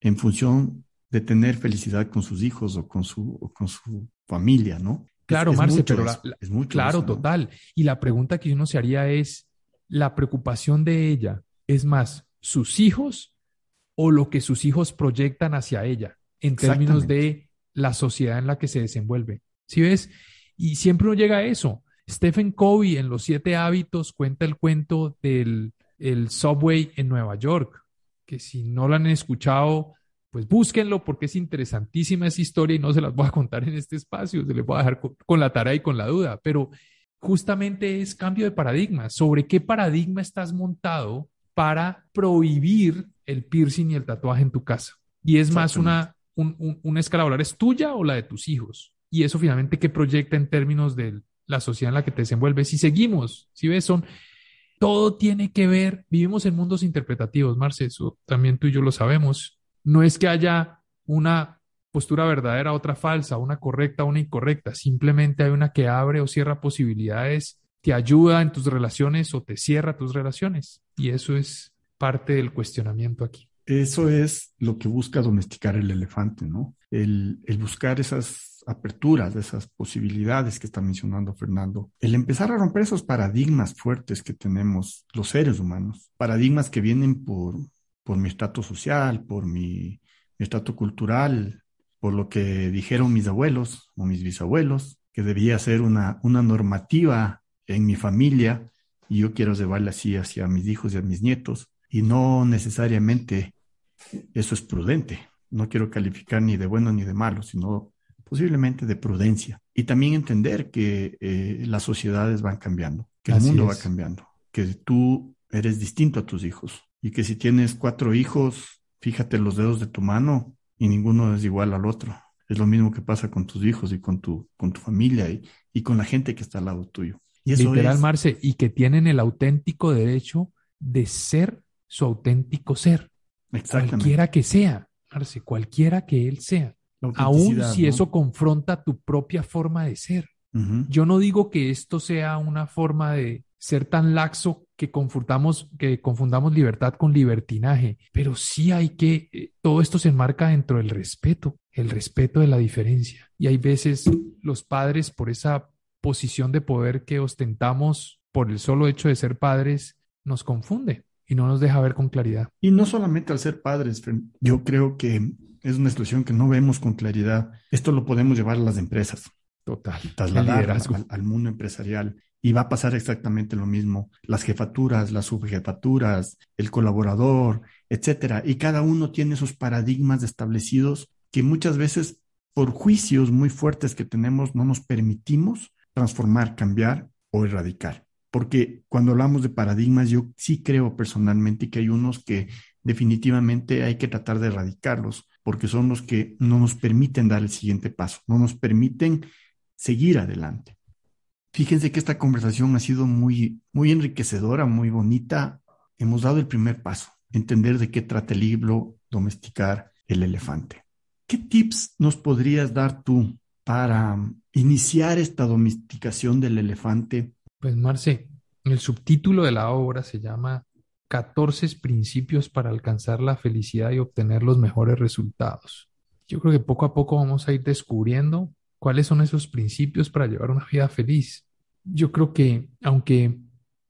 en 0.00 0.16
función 0.16 0.86
de 1.10 1.20
tener 1.20 1.58
felicidad 1.58 2.08
con 2.08 2.22
sus 2.22 2.42
hijos 2.42 2.78
o 2.78 2.88
con 2.88 3.04
su, 3.04 3.52
con 3.52 3.68
su 3.68 4.08
familia, 4.26 4.78
¿no? 4.78 5.04
Claro, 5.26 5.52
Marce, 5.52 5.84
pero 5.84 6.06
es, 6.40 6.48
mucho 6.48 6.70
claro, 6.70 7.04
total. 7.04 7.50
Y 7.74 7.82
la 7.82 8.00
pregunta 8.00 8.38
que 8.38 8.54
uno 8.54 8.64
se 8.64 8.78
haría 8.78 9.06
es, 9.10 9.48
¿la 9.86 10.14
preocupación 10.14 10.82
de 10.82 11.10
ella 11.10 11.42
es 11.66 11.84
más 11.84 12.24
sus 12.40 12.80
hijos 12.80 13.34
o 13.96 14.10
lo 14.10 14.30
que 14.30 14.40
sus 14.40 14.64
hijos 14.64 14.94
proyectan 14.94 15.52
hacia 15.52 15.84
ella 15.84 16.16
en 16.40 16.56
términos 16.56 17.06
de 17.06 17.45
la 17.76 17.92
sociedad 17.92 18.38
en 18.38 18.46
la 18.46 18.58
que 18.58 18.68
se 18.68 18.80
desenvuelve. 18.80 19.42
¿Sí 19.66 19.82
ves? 19.82 20.10
Y 20.56 20.76
siempre 20.76 21.08
uno 21.08 21.14
llega 21.14 21.38
a 21.38 21.44
eso. 21.44 21.82
Stephen 22.08 22.52
Covey 22.52 22.96
en 22.96 23.08
Los 23.08 23.24
Siete 23.24 23.56
Hábitos 23.56 24.12
cuenta 24.12 24.44
el 24.44 24.56
cuento 24.56 25.16
del 25.22 25.72
el 25.98 26.28
subway 26.28 26.90
en 26.96 27.08
Nueva 27.08 27.36
York, 27.36 27.82
que 28.26 28.38
si 28.38 28.64
no 28.64 28.86
lo 28.86 28.96
han 28.96 29.06
escuchado, 29.06 29.94
pues 30.30 30.46
búsquenlo 30.46 31.04
porque 31.04 31.24
es 31.24 31.36
interesantísima 31.36 32.26
esa 32.26 32.42
historia 32.42 32.76
y 32.76 32.78
no 32.78 32.92
se 32.92 33.00
las 33.00 33.14
voy 33.14 33.26
a 33.26 33.30
contar 33.30 33.66
en 33.66 33.74
este 33.74 33.96
espacio, 33.96 34.44
se 34.44 34.52
les 34.52 34.64
voy 34.64 34.76
a 34.76 34.80
dejar 34.80 35.00
con, 35.00 35.16
con 35.24 35.40
la 35.40 35.52
tarea 35.52 35.74
y 35.74 35.80
con 35.80 35.96
la 35.96 36.06
duda, 36.06 36.38
pero 36.42 36.70
justamente 37.18 38.02
es 38.02 38.14
cambio 38.14 38.44
de 38.44 38.50
paradigma. 38.50 39.08
¿Sobre 39.08 39.46
qué 39.46 39.60
paradigma 39.60 40.20
estás 40.20 40.52
montado 40.52 41.30
para 41.54 42.04
prohibir 42.12 43.08
el 43.24 43.44
piercing 43.44 43.90
y 43.90 43.94
el 43.94 44.04
tatuaje 44.04 44.42
en 44.42 44.50
tu 44.50 44.62
casa. 44.64 44.92
Y 45.24 45.38
es 45.38 45.50
más 45.50 45.76
una, 45.76 46.15
un, 46.36 46.80
una 46.82 47.00
escala 47.00 47.34
¿es 47.36 47.56
tuya 47.56 47.94
o 47.94 48.04
la 48.04 48.14
de 48.14 48.22
tus 48.22 48.48
hijos? 48.48 48.92
Y 49.10 49.24
eso 49.24 49.38
finalmente 49.38 49.78
qué 49.78 49.88
proyecta 49.88 50.36
en 50.36 50.48
términos 50.48 50.94
de 50.94 51.20
la 51.46 51.60
sociedad 51.60 51.90
en 51.90 51.94
la 51.94 52.04
que 52.04 52.12
te 52.12 52.22
desenvuelves. 52.22 52.68
Si 52.68 52.78
seguimos, 52.78 53.48
si 53.52 53.66
ves, 53.66 53.84
son, 53.84 54.04
todo 54.78 55.16
tiene 55.16 55.50
que 55.52 55.66
ver, 55.66 56.04
vivimos 56.08 56.46
en 56.46 56.54
mundos 56.54 56.82
interpretativos, 56.82 57.56
Marce, 57.56 57.86
eso 57.86 58.18
también 58.26 58.58
tú 58.58 58.68
y 58.68 58.72
yo 58.72 58.82
lo 58.82 58.92
sabemos. 58.92 59.58
No 59.82 60.02
es 60.04 60.18
que 60.18 60.28
haya 60.28 60.80
una 61.06 61.60
postura 61.90 62.24
verdadera, 62.26 62.72
otra 62.72 62.94
falsa, 62.94 63.38
una 63.38 63.58
correcta, 63.58 64.04
una 64.04 64.20
incorrecta, 64.20 64.74
simplemente 64.74 65.42
hay 65.42 65.50
una 65.50 65.72
que 65.72 65.88
abre 65.88 66.20
o 66.20 66.26
cierra 66.26 66.60
posibilidades 66.60 67.58
te 67.86 67.94
ayuda 67.94 68.42
en 68.42 68.50
tus 68.50 68.66
relaciones 68.66 69.32
o 69.32 69.44
te 69.44 69.56
cierra 69.56 69.96
tus 69.96 70.12
relaciones. 70.12 70.82
Y 70.96 71.10
eso 71.10 71.36
es 71.36 71.72
parte 71.98 72.32
del 72.32 72.52
cuestionamiento 72.52 73.24
aquí. 73.24 73.48
Eso 73.66 74.08
es 74.08 74.54
lo 74.58 74.78
que 74.78 74.86
busca 74.86 75.20
domesticar 75.20 75.74
el 75.74 75.90
elefante, 75.90 76.46
¿no? 76.46 76.76
El, 76.90 77.40
buscar 77.58 77.98
esas 77.98 78.62
aperturas, 78.64 79.34
esas 79.34 79.66
posibilidades 79.66 80.60
que 80.60 80.68
está 80.68 80.80
mencionando 80.80 81.34
Fernando. 81.34 81.90
El 82.00 82.14
empezar 82.14 82.52
a 82.52 82.56
romper 82.56 82.82
esos 82.82 83.02
paradigmas 83.02 83.74
fuertes 83.74 84.22
que 84.22 84.34
tenemos 84.34 85.04
los 85.12 85.28
seres 85.28 85.58
humanos. 85.58 86.10
Paradigmas 86.16 86.70
que 86.70 86.80
vienen 86.80 87.24
por, 87.24 87.56
por 88.04 88.16
mi 88.16 88.28
estatus 88.28 88.66
social, 88.66 89.24
por 89.24 89.46
mi, 89.46 90.00
mi 90.38 90.44
estatus 90.44 90.76
cultural, 90.76 91.64
por 91.98 92.14
lo 92.14 92.28
que 92.28 92.70
dijeron 92.70 93.12
mis 93.12 93.26
abuelos 93.26 93.90
o 93.96 94.06
mis 94.06 94.22
bisabuelos, 94.22 95.00
que 95.12 95.22
debía 95.22 95.58
ser 95.58 95.82
una, 95.82 96.20
una 96.22 96.40
normativa 96.40 97.42
en 97.66 97.84
mi 97.84 97.96
familia 97.96 98.70
y 99.08 99.18
yo 99.18 99.34
quiero 99.34 99.54
llevarla 99.54 99.90
así 99.90 100.16
hacia 100.16 100.46
mis 100.46 100.66
hijos 100.66 100.94
y 100.94 100.98
a 100.98 101.02
mis 101.02 101.22
nietos 101.22 101.68
y 101.88 102.02
no 102.02 102.44
necesariamente 102.44 103.54
eso 104.34 104.54
es 104.54 104.62
prudente. 104.62 105.20
No 105.50 105.68
quiero 105.68 105.90
calificar 105.90 106.42
ni 106.42 106.56
de 106.56 106.66
bueno 106.66 106.92
ni 106.92 107.04
de 107.04 107.14
malo, 107.14 107.42
sino 107.42 107.92
posiblemente 108.24 108.86
de 108.86 108.96
prudencia. 108.96 109.60
Y 109.74 109.84
también 109.84 110.14
entender 110.14 110.70
que 110.70 111.16
eh, 111.20 111.64
las 111.66 111.82
sociedades 111.82 112.42
van 112.42 112.56
cambiando, 112.56 113.08
que 113.22 113.32
el 113.32 113.40
mundo 113.40 113.66
va 113.66 113.76
cambiando, 113.76 114.26
que 114.50 114.64
tú 114.74 115.34
eres 115.50 115.78
distinto 115.78 116.20
a 116.20 116.26
tus 116.26 116.44
hijos 116.44 116.82
y 117.00 117.10
que 117.10 117.24
si 117.24 117.36
tienes 117.36 117.74
cuatro 117.74 118.14
hijos, 118.14 118.82
fíjate 119.00 119.38
los 119.38 119.56
dedos 119.56 119.80
de 119.80 119.86
tu 119.86 120.00
mano 120.00 120.56
y 120.78 120.88
ninguno 120.88 121.34
es 121.34 121.44
igual 121.44 121.72
al 121.72 121.86
otro. 121.86 122.18
Es 122.48 122.58
lo 122.58 122.66
mismo 122.66 122.92
que 122.92 123.02
pasa 123.02 123.30
con 123.30 123.46
tus 123.46 123.64
hijos 123.64 123.92
y 123.92 124.00
con 124.00 124.20
tu, 124.20 124.48
con 124.56 124.72
tu 124.72 124.80
familia 124.80 125.28
y, 125.28 125.42
y 125.72 125.82
con 125.82 125.96
la 125.96 126.04
gente 126.04 126.34
que 126.34 126.42
está 126.42 126.58
al 126.58 126.66
lado 126.66 126.86
tuyo. 126.86 127.20
Literal, 127.44 127.98
Marce, 127.98 128.38
y 128.42 128.54
que 128.54 128.70
tienen 128.70 129.06
el 129.06 129.20
auténtico 129.20 129.92
derecho 129.92 130.50
de 130.80 131.06
ser 131.06 131.62
su 131.86 132.04
auténtico 132.04 132.74
ser. 132.74 133.10
Cualquiera 133.62 134.28
que 134.28 134.42
sea, 134.42 134.88
Marce, 135.12 135.40
cualquiera 135.40 136.04
que 136.04 136.28
él 136.28 136.40
sea. 136.40 136.74
Aún 137.14 137.62
si 137.72 137.86
eso 137.86 138.10
confronta 138.10 138.82
tu 138.82 138.98
propia 139.00 139.42
forma 139.42 139.84
de 139.84 139.96
ser. 139.96 140.28
Yo 140.88 141.04
no 141.04 141.18
digo 141.18 141.50
que 141.50 141.68
esto 141.68 142.00
sea 142.00 142.38
una 142.38 142.66
forma 142.66 143.12
de 143.12 143.44
ser 143.58 143.84
tan 143.84 144.14
laxo 144.14 144.66
que 144.74 144.90
confundamos, 144.90 145.68
que 145.78 146.00
confundamos 146.00 146.54
libertad 146.54 146.94
con 146.94 147.12
libertinaje, 147.12 147.98
pero 148.12 148.36
sí 148.36 148.72
hay 148.72 148.90
que, 148.90 149.28
eh, 149.32 149.50
todo 149.60 149.82
esto 149.82 149.98
se 149.98 150.08
enmarca 150.08 150.48
dentro 150.48 150.78
del 150.78 150.88
respeto, 150.88 151.58
el 151.72 151.90
respeto 151.90 152.40
de 152.40 152.46
la 152.46 152.56
diferencia. 152.56 153.28
Y 153.36 153.48
hay 153.48 153.58
veces 153.58 154.08
los 154.40 154.62
padres, 154.62 155.10
por 155.10 155.28
esa 155.28 155.68
posición 156.00 156.52
de 156.52 156.62
poder 156.62 157.04
que 157.04 157.20
ostentamos 157.20 158.20
por 158.32 158.50
el 158.50 158.58
solo 158.58 158.88
hecho 158.88 159.08
de 159.08 159.16
ser 159.16 159.38
padres 159.38 159.98
nos 160.24 160.44
confunde 160.44 161.05
y 161.26 161.34
no 161.34 161.46
nos 161.46 161.60
deja 161.60 161.80
ver 161.80 161.94
con 161.94 162.08
claridad. 162.08 162.48
Y 162.60 162.70
no 162.70 162.86
solamente 162.86 163.32
al 163.32 163.38
ser 163.38 163.62
padres, 163.62 164.02
yo 164.40 164.64
creo 164.64 164.96
que 164.96 165.32
es 165.62 165.76
una 165.76 165.90
situación 165.90 166.24
que 166.24 166.32
no 166.32 166.48
vemos 166.48 166.78
con 166.78 166.94
claridad. 166.94 167.50
Esto 167.70 167.92
lo 167.92 168.04
podemos 168.04 168.36
llevar 168.36 168.56
a 168.56 168.60
las 168.60 168.78
empresas. 168.78 169.30
Total. 169.64 170.00
Trasladar 170.14 170.70
al, 170.70 171.06
al, 171.08 171.22
mundo 171.22 171.48
empresarial. 171.48 172.22
Y 172.40 172.52
va 172.52 172.62
a 172.62 172.68
pasar 172.68 172.94
exactamente 172.94 173.56
lo 173.56 173.66
mismo. 173.66 174.10
Las 174.22 174.44
jefaturas, 174.44 175.10
las 175.10 175.26
subjefaturas, 175.26 176.38
el 176.56 176.70
colaborador, 176.70 177.62
etcétera. 177.88 178.42
Y 178.44 178.54
cada 178.54 178.82
uno 178.82 179.10
tiene 179.10 179.34
sus 179.34 179.54
paradigmas 179.54 180.22
establecidos 180.22 181.10
que 181.32 181.42
muchas 181.42 181.76
veces 181.76 182.20
por 182.54 182.70
juicios 182.70 183.32
muy 183.32 183.50
fuertes 183.50 183.94
que 183.94 184.04
tenemos 184.04 184.54
no 184.54 184.64
nos 184.64 184.80
permitimos 184.80 185.74
transformar, 185.92 186.54
cambiar 186.54 187.08
o 187.30 187.44
erradicar. 187.44 188.05
Porque 188.36 188.82
cuando 188.90 189.12
hablamos 189.12 189.40
de 189.40 189.48
paradigmas, 189.48 190.10
yo 190.10 190.26
sí 190.36 190.62
creo 190.62 190.94
personalmente 190.94 191.70
que 191.70 191.78
hay 191.78 191.88
unos 191.88 192.22
que 192.22 192.48
definitivamente 192.82 193.82
hay 193.82 193.96
que 193.96 194.08
tratar 194.08 194.40
de 194.40 194.48
erradicarlos, 194.48 195.26
porque 195.42 195.68
son 195.68 195.88
los 195.88 196.02
que 196.02 196.36
no 196.38 196.58
nos 196.58 196.74
permiten 196.74 197.28
dar 197.28 197.40
el 197.40 197.48
siguiente 197.48 197.88
paso, 197.88 198.20
no 198.26 198.38
nos 198.38 198.52
permiten 198.52 199.24
seguir 199.74 200.18
adelante. 200.18 200.76
Fíjense 201.50 201.90
que 201.90 201.98
esta 201.98 202.18
conversación 202.18 202.76
ha 202.76 202.78
sido 202.78 203.06
muy, 203.06 203.62
muy 203.72 203.90
enriquecedora, 203.90 204.66
muy 204.66 204.90
bonita. 204.90 205.62
Hemos 205.96 206.20
dado 206.20 206.36
el 206.36 206.46
primer 206.46 206.82
paso, 206.82 207.08
entender 207.32 207.78
de 207.78 207.90
qué 207.90 208.02
trata 208.02 208.34
el 208.34 208.40
libro 208.40 208.98
Domesticar 209.10 209.92
el 210.08 210.22
elefante. 210.22 210.84
¿Qué 211.26 211.38
tips 211.38 211.94
nos 211.98 212.16
podrías 212.18 212.74
dar 212.74 213.02
tú 213.02 213.38
para 213.64 214.18
iniciar 214.52 215.16
esta 215.16 215.46
domesticación 215.46 216.38
del 216.38 216.58
elefante? 216.58 217.32
Pues 217.58 217.76
Marce, 217.76 218.28
el 218.64 218.78
subtítulo 218.78 219.44
de 219.44 219.52
la 219.52 219.70
obra 219.70 220.02
se 220.02 220.20
llama 220.20 220.64
14 221.08 221.78
principios 221.80 222.48
para 222.48 222.70
alcanzar 222.70 223.20
la 223.20 223.36
felicidad 223.36 223.90
y 223.92 223.98
obtener 223.98 224.42
los 224.42 224.58
mejores 224.58 224.98
resultados. 224.98 225.88
Yo 226.26 226.40
creo 226.40 226.52
que 226.52 226.60
poco 226.60 226.84
a 226.84 226.94
poco 226.94 227.16
vamos 227.16 227.46
a 227.48 227.52
ir 227.52 227.62
descubriendo 227.62 228.52
cuáles 228.78 229.06
son 229.06 229.20
esos 229.20 229.46
principios 229.46 230.10
para 230.10 230.26
llevar 230.26 230.50
una 230.50 230.66
vida 230.70 230.88
feliz. 230.88 231.46
Yo 231.84 232.10
creo 232.10 232.32
que, 232.32 232.68
aunque 232.82 233.38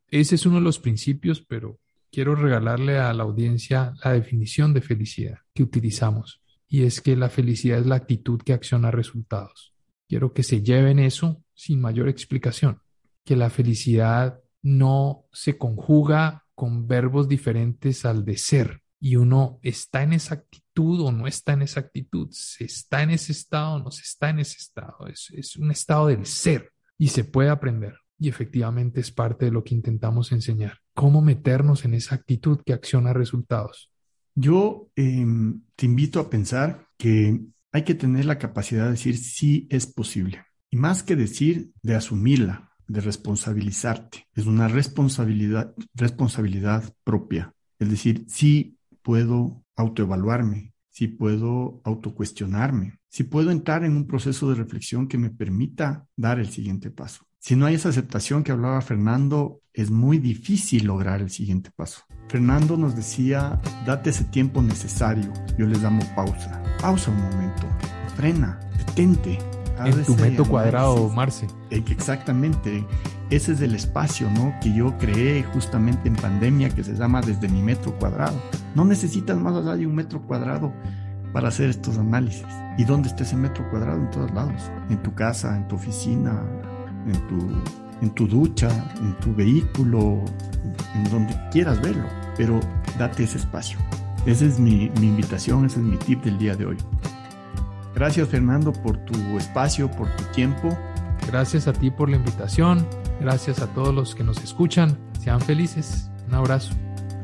ese 0.09 0.35
es 0.35 0.47
uno 0.47 0.57
de 0.57 0.63
los 0.63 0.79
principios, 0.79 1.41
pero 1.41 1.79
quiero 2.13 2.35
regalarle 2.35 2.99
a 2.99 3.13
la 3.15 3.25
audiencia 3.25 3.95
la 4.05 4.13
definición 4.13 4.75
de 4.75 4.83
felicidad 4.83 5.39
que 5.55 5.63
utilizamos. 5.63 6.41
y 6.69 6.83
es 6.83 7.01
que 7.01 7.15
la 7.15 7.29
felicidad 7.29 7.79
es 7.79 7.87
la 7.87 7.95
actitud 7.95 8.41
que 8.43 8.53
acciona 8.53 8.91
resultados. 8.91 9.73
Quiero 10.09 10.33
que 10.33 10.43
se 10.43 10.63
lleven 10.63 10.99
eso 10.99 11.41
sin 11.55 11.81
mayor 11.81 12.09
explicación, 12.09 12.81
que 13.27 13.37
la 13.37 13.51
felicidad 13.51 14.41
no 14.63 15.27
se 15.33 15.59
conjuga 15.59 16.45
con 16.55 16.87
verbos 16.87 17.29
diferentes 17.29 18.07
al 18.07 18.25
de 18.25 18.39
ser 18.39 18.83
y 18.99 19.17
uno 19.17 19.59
está 19.63 20.03
en 20.03 20.15
esa 20.15 20.37
actitud 20.37 21.03
o 21.03 21.13
no 21.13 21.27
está 21.27 21.53
en 21.53 21.63
esa 21.63 21.81
actitud, 21.81 22.29
se 22.31 22.65
está 22.65 23.03
en 23.03 23.11
ese 23.11 23.33
estado 23.33 23.75
o 23.75 23.79
no 23.81 23.91
se 23.91 24.03
está 24.03 24.31
en 24.31 24.39
ese 24.39 24.57
estado, 24.57 25.07
es, 25.09 25.31
es 25.35 25.57
un 25.57 25.71
estado 25.71 26.07
del 26.07 26.25
ser 26.25 26.73
y 26.97 27.09
se 27.09 27.25
puede 27.25 27.51
aprender 27.51 27.97
y 28.19 28.29
efectivamente 28.29 29.01
es 29.01 29.11
parte 29.11 29.47
de 29.47 29.51
lo 29.51 29.65
que 29.65 29.75
intentamos 29.75 30.33
enseñar, 30.33 30.79
cómo 30.95 31.21
meternos 31.21 31.85
en 31.85 31.95
esa 31.95 32.15
actitud 32.15 32.61
que 32.65 32.73
acciona 32.73 33.13
resultados. 33.13 33.91
Yo 34.35 34.89
em, 34.97 35.63
te 35.75 35.87
invito 35.87 36.21
a 36.21 36.31
pensar 36.31 36.87
que 36.97 37.41
hay 37.73 37.83
que 37.83 37.95
tener 37.95 38.25
la 38.25 38.39
capacidad 38.39 38.85
de 38.85 38.93
decir 38.93 39.19
sí 39.19 39.67
es 39.71 39.87
posible. 39.87 40.45
Y 40.71 40.77
más 40.77 41.03
que 41.03 41.17
decir, 41.17 41.73
de 41.83 41.95
asumirla, 41.95 42.71
de 42.89 43.01
responsabilizarte. 43.01 44.27
Es 44.35 44.47
una 44.47 44.69
responsabilidad, 44.69 45.75
responsabilidad 45.95 46.85
propia. 47.05 47.53
Es 47.79 47.91
decir, 47.91 48.25
sí 48.29 48.77
puedo 49.03 49.65
autoevaluarme, 49.77 50.73
sí 50.91 51.09
puedo 51.09 51.81
autocuestionarme, 51.85 52.99
sí 53.09 53.25
puedo 53.25 53.51
entrar 53.51 53.85
en 53.85 53.97
un 53.97 54.07
proceso 54.07 54.49
de 54.49 54.57
reflexión 54.57 55.09
que 55.09 55.19
me 55.19 55.31
permita 55.31 56.07
dar 56.17 56.39
el 56.39 56.49
siguiente 56.49 56.91
paso. 56.91 57.27
Si 57.39 57.55
no 57.55 57.67
hay 57.67 57.75
esa 57.75 57.91
aceptación 57.91 58.43
que 58.43 58.51
hablaba 58.51 58.81
Fernando, 58.81 59.61
es 59.73 59.91
muy 59.91 60.19
difícil 60.19 60.87
lograr 60.87 61.21
el 61.21 61.31
siguiente 61.31 61.71
paso. 61.71 62.03
Fernando 62.29 62.77
nos 62.77 62.97
decía, 62.97 63.61
date 63.87 64.11
ese 64.11 64.25
tiempo 64.25 64.63
necesario. 64.63 65.33
Yo 65.57 65.67
les 65.67 65.81
damos 65.81 66.07
pausa. 66.07 66.61
Pausa 66.81 67.13
un 67.13 67.23
momento. 67.23 67.69
Frena, 68.17 68.59
detente. 68.79 69.56
En 69.85 70.05
tu 70.05 70.17
metro 70.17 70.45
cuadrado, 70.45 71.09
Marce. 71.11 71.47
Exactamente. 71.71 72.87
Ese 73.31 73.53
es 73.53 73.61
el 73.61 73.75
espacio 73.75 74.31
¿no? 74.31 74.55
que 74.61 74.73
yo 74.73 74.97
creé 74.99 75.43
justamente 75.43 76.09
en 76.09 76.15
pandemia 76.15 76.71
que 76.71 76.85
se 76.85 76.95
llama 76.95 77.21
desde 77.21 77.49
mi 77.49 77.63
metro 77.63 77.93
cuadrado. 77.99 78.41
No 78.75 78.85
necesitas 78.85 79.37
más 79.37 79.55
allá 79.55 79.77
de 79.77 79.87
un 79.87 79.95
metro 79.95 80.23
cuadrado 80.23 80.73
para 81.33 81.49
hacer 81.49 81.69
estos 81.71 81.99
análisis. 81.99 82.47
¿Y 82.79 82.85
dónde 82.85 83.09
está 83.09 83.25
ese 83.25 83.37
metro 83.37 83.69
cuadrado? 83.71 83.99
En 83.99 84.11
todos 84.11 84.31
lados. 84.33 84.71
En 84.89 85.03
tu 85.03 85.13
casa, 85.15 85.57
en 85.57 85.67
tu 85.69 85.77
oficina, 85.77 86.41
en 87.07 87.29
tu, 87.29 87.49
en 88.01 88.11
tu 88.11 88.27
ducha, 88.27 88.69
en 89.01 89.15
tu 89.19 89.35
vehículo, 89.35 90.25
en 90.95 91.05
donde 91.11 91.37
quieras 91.51 91.81
verlo, 91.81 92.07
pero 92.37 92.61
date 92.99 93.25
ese 93.25 93.39
espacio. 93.39 93.79
Esa 94.25 94.45
es 94.45 94.59
mi, 94.59 94.91
mi 95.01 95.09
invitación, 95.09 95.67
ese 95.67 95.81
es 95.81 95.85
mi 95.85 95.97
tip 95.97 96.23
del 96.25 96.39
día 96.39 96.55
de 96.55 96.67
hoy. 96.67 96.77
Gracias 97.97 98.29
Fernando 98.29 98.75
por 98.75 98.99
tu 98.99 99.39
espacio, 99.39 99.91
por 99.91 100.15
tu 100.17 100.25
tiempo. 100.25 100.77
Gracias 101.29 101.67
a 101.67 101.73
ti 101.73 101.91
por 101.91 102.11
la 102.11 102.17
invitación. 102.17 102.87
Gracias 103.23 103.63
a 103.63 103.69
todos 103.69 103.95
los 103.95 104.15
que 104.15 104.23
nos 104.23 104.37
escuchan. 104.45 104.99
Sean 105.19 105.41
felices. 105.41 106.11
Un 106.29 106.35
abrazo. 106.35 106.75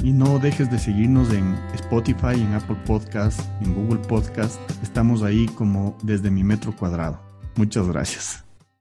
Y 0.02 0.12
no 0.12 0.38
dejes 0.38 0.70
de 0.70 0.78
seguirnos 0.78 1.30
en 1.30 1.54
Spotify, 1.74 2.40
en 2.40 2.54
Apple 2.54 2.78
Podcast, 2.86 3.38
en 3.60 3.74
Google 3.74 4.00
Podcast. 4.08 4.58
Estamos 4.82 5.22
ahí 5.22 5.46
como 5.46 5.94
desde 6.02 6.30
mi 6.30 6.42
metro 6.42 6.74
cuadrado. 6.74 7.20
Muchas 7.54 7.86
gracias. 7.86 8.41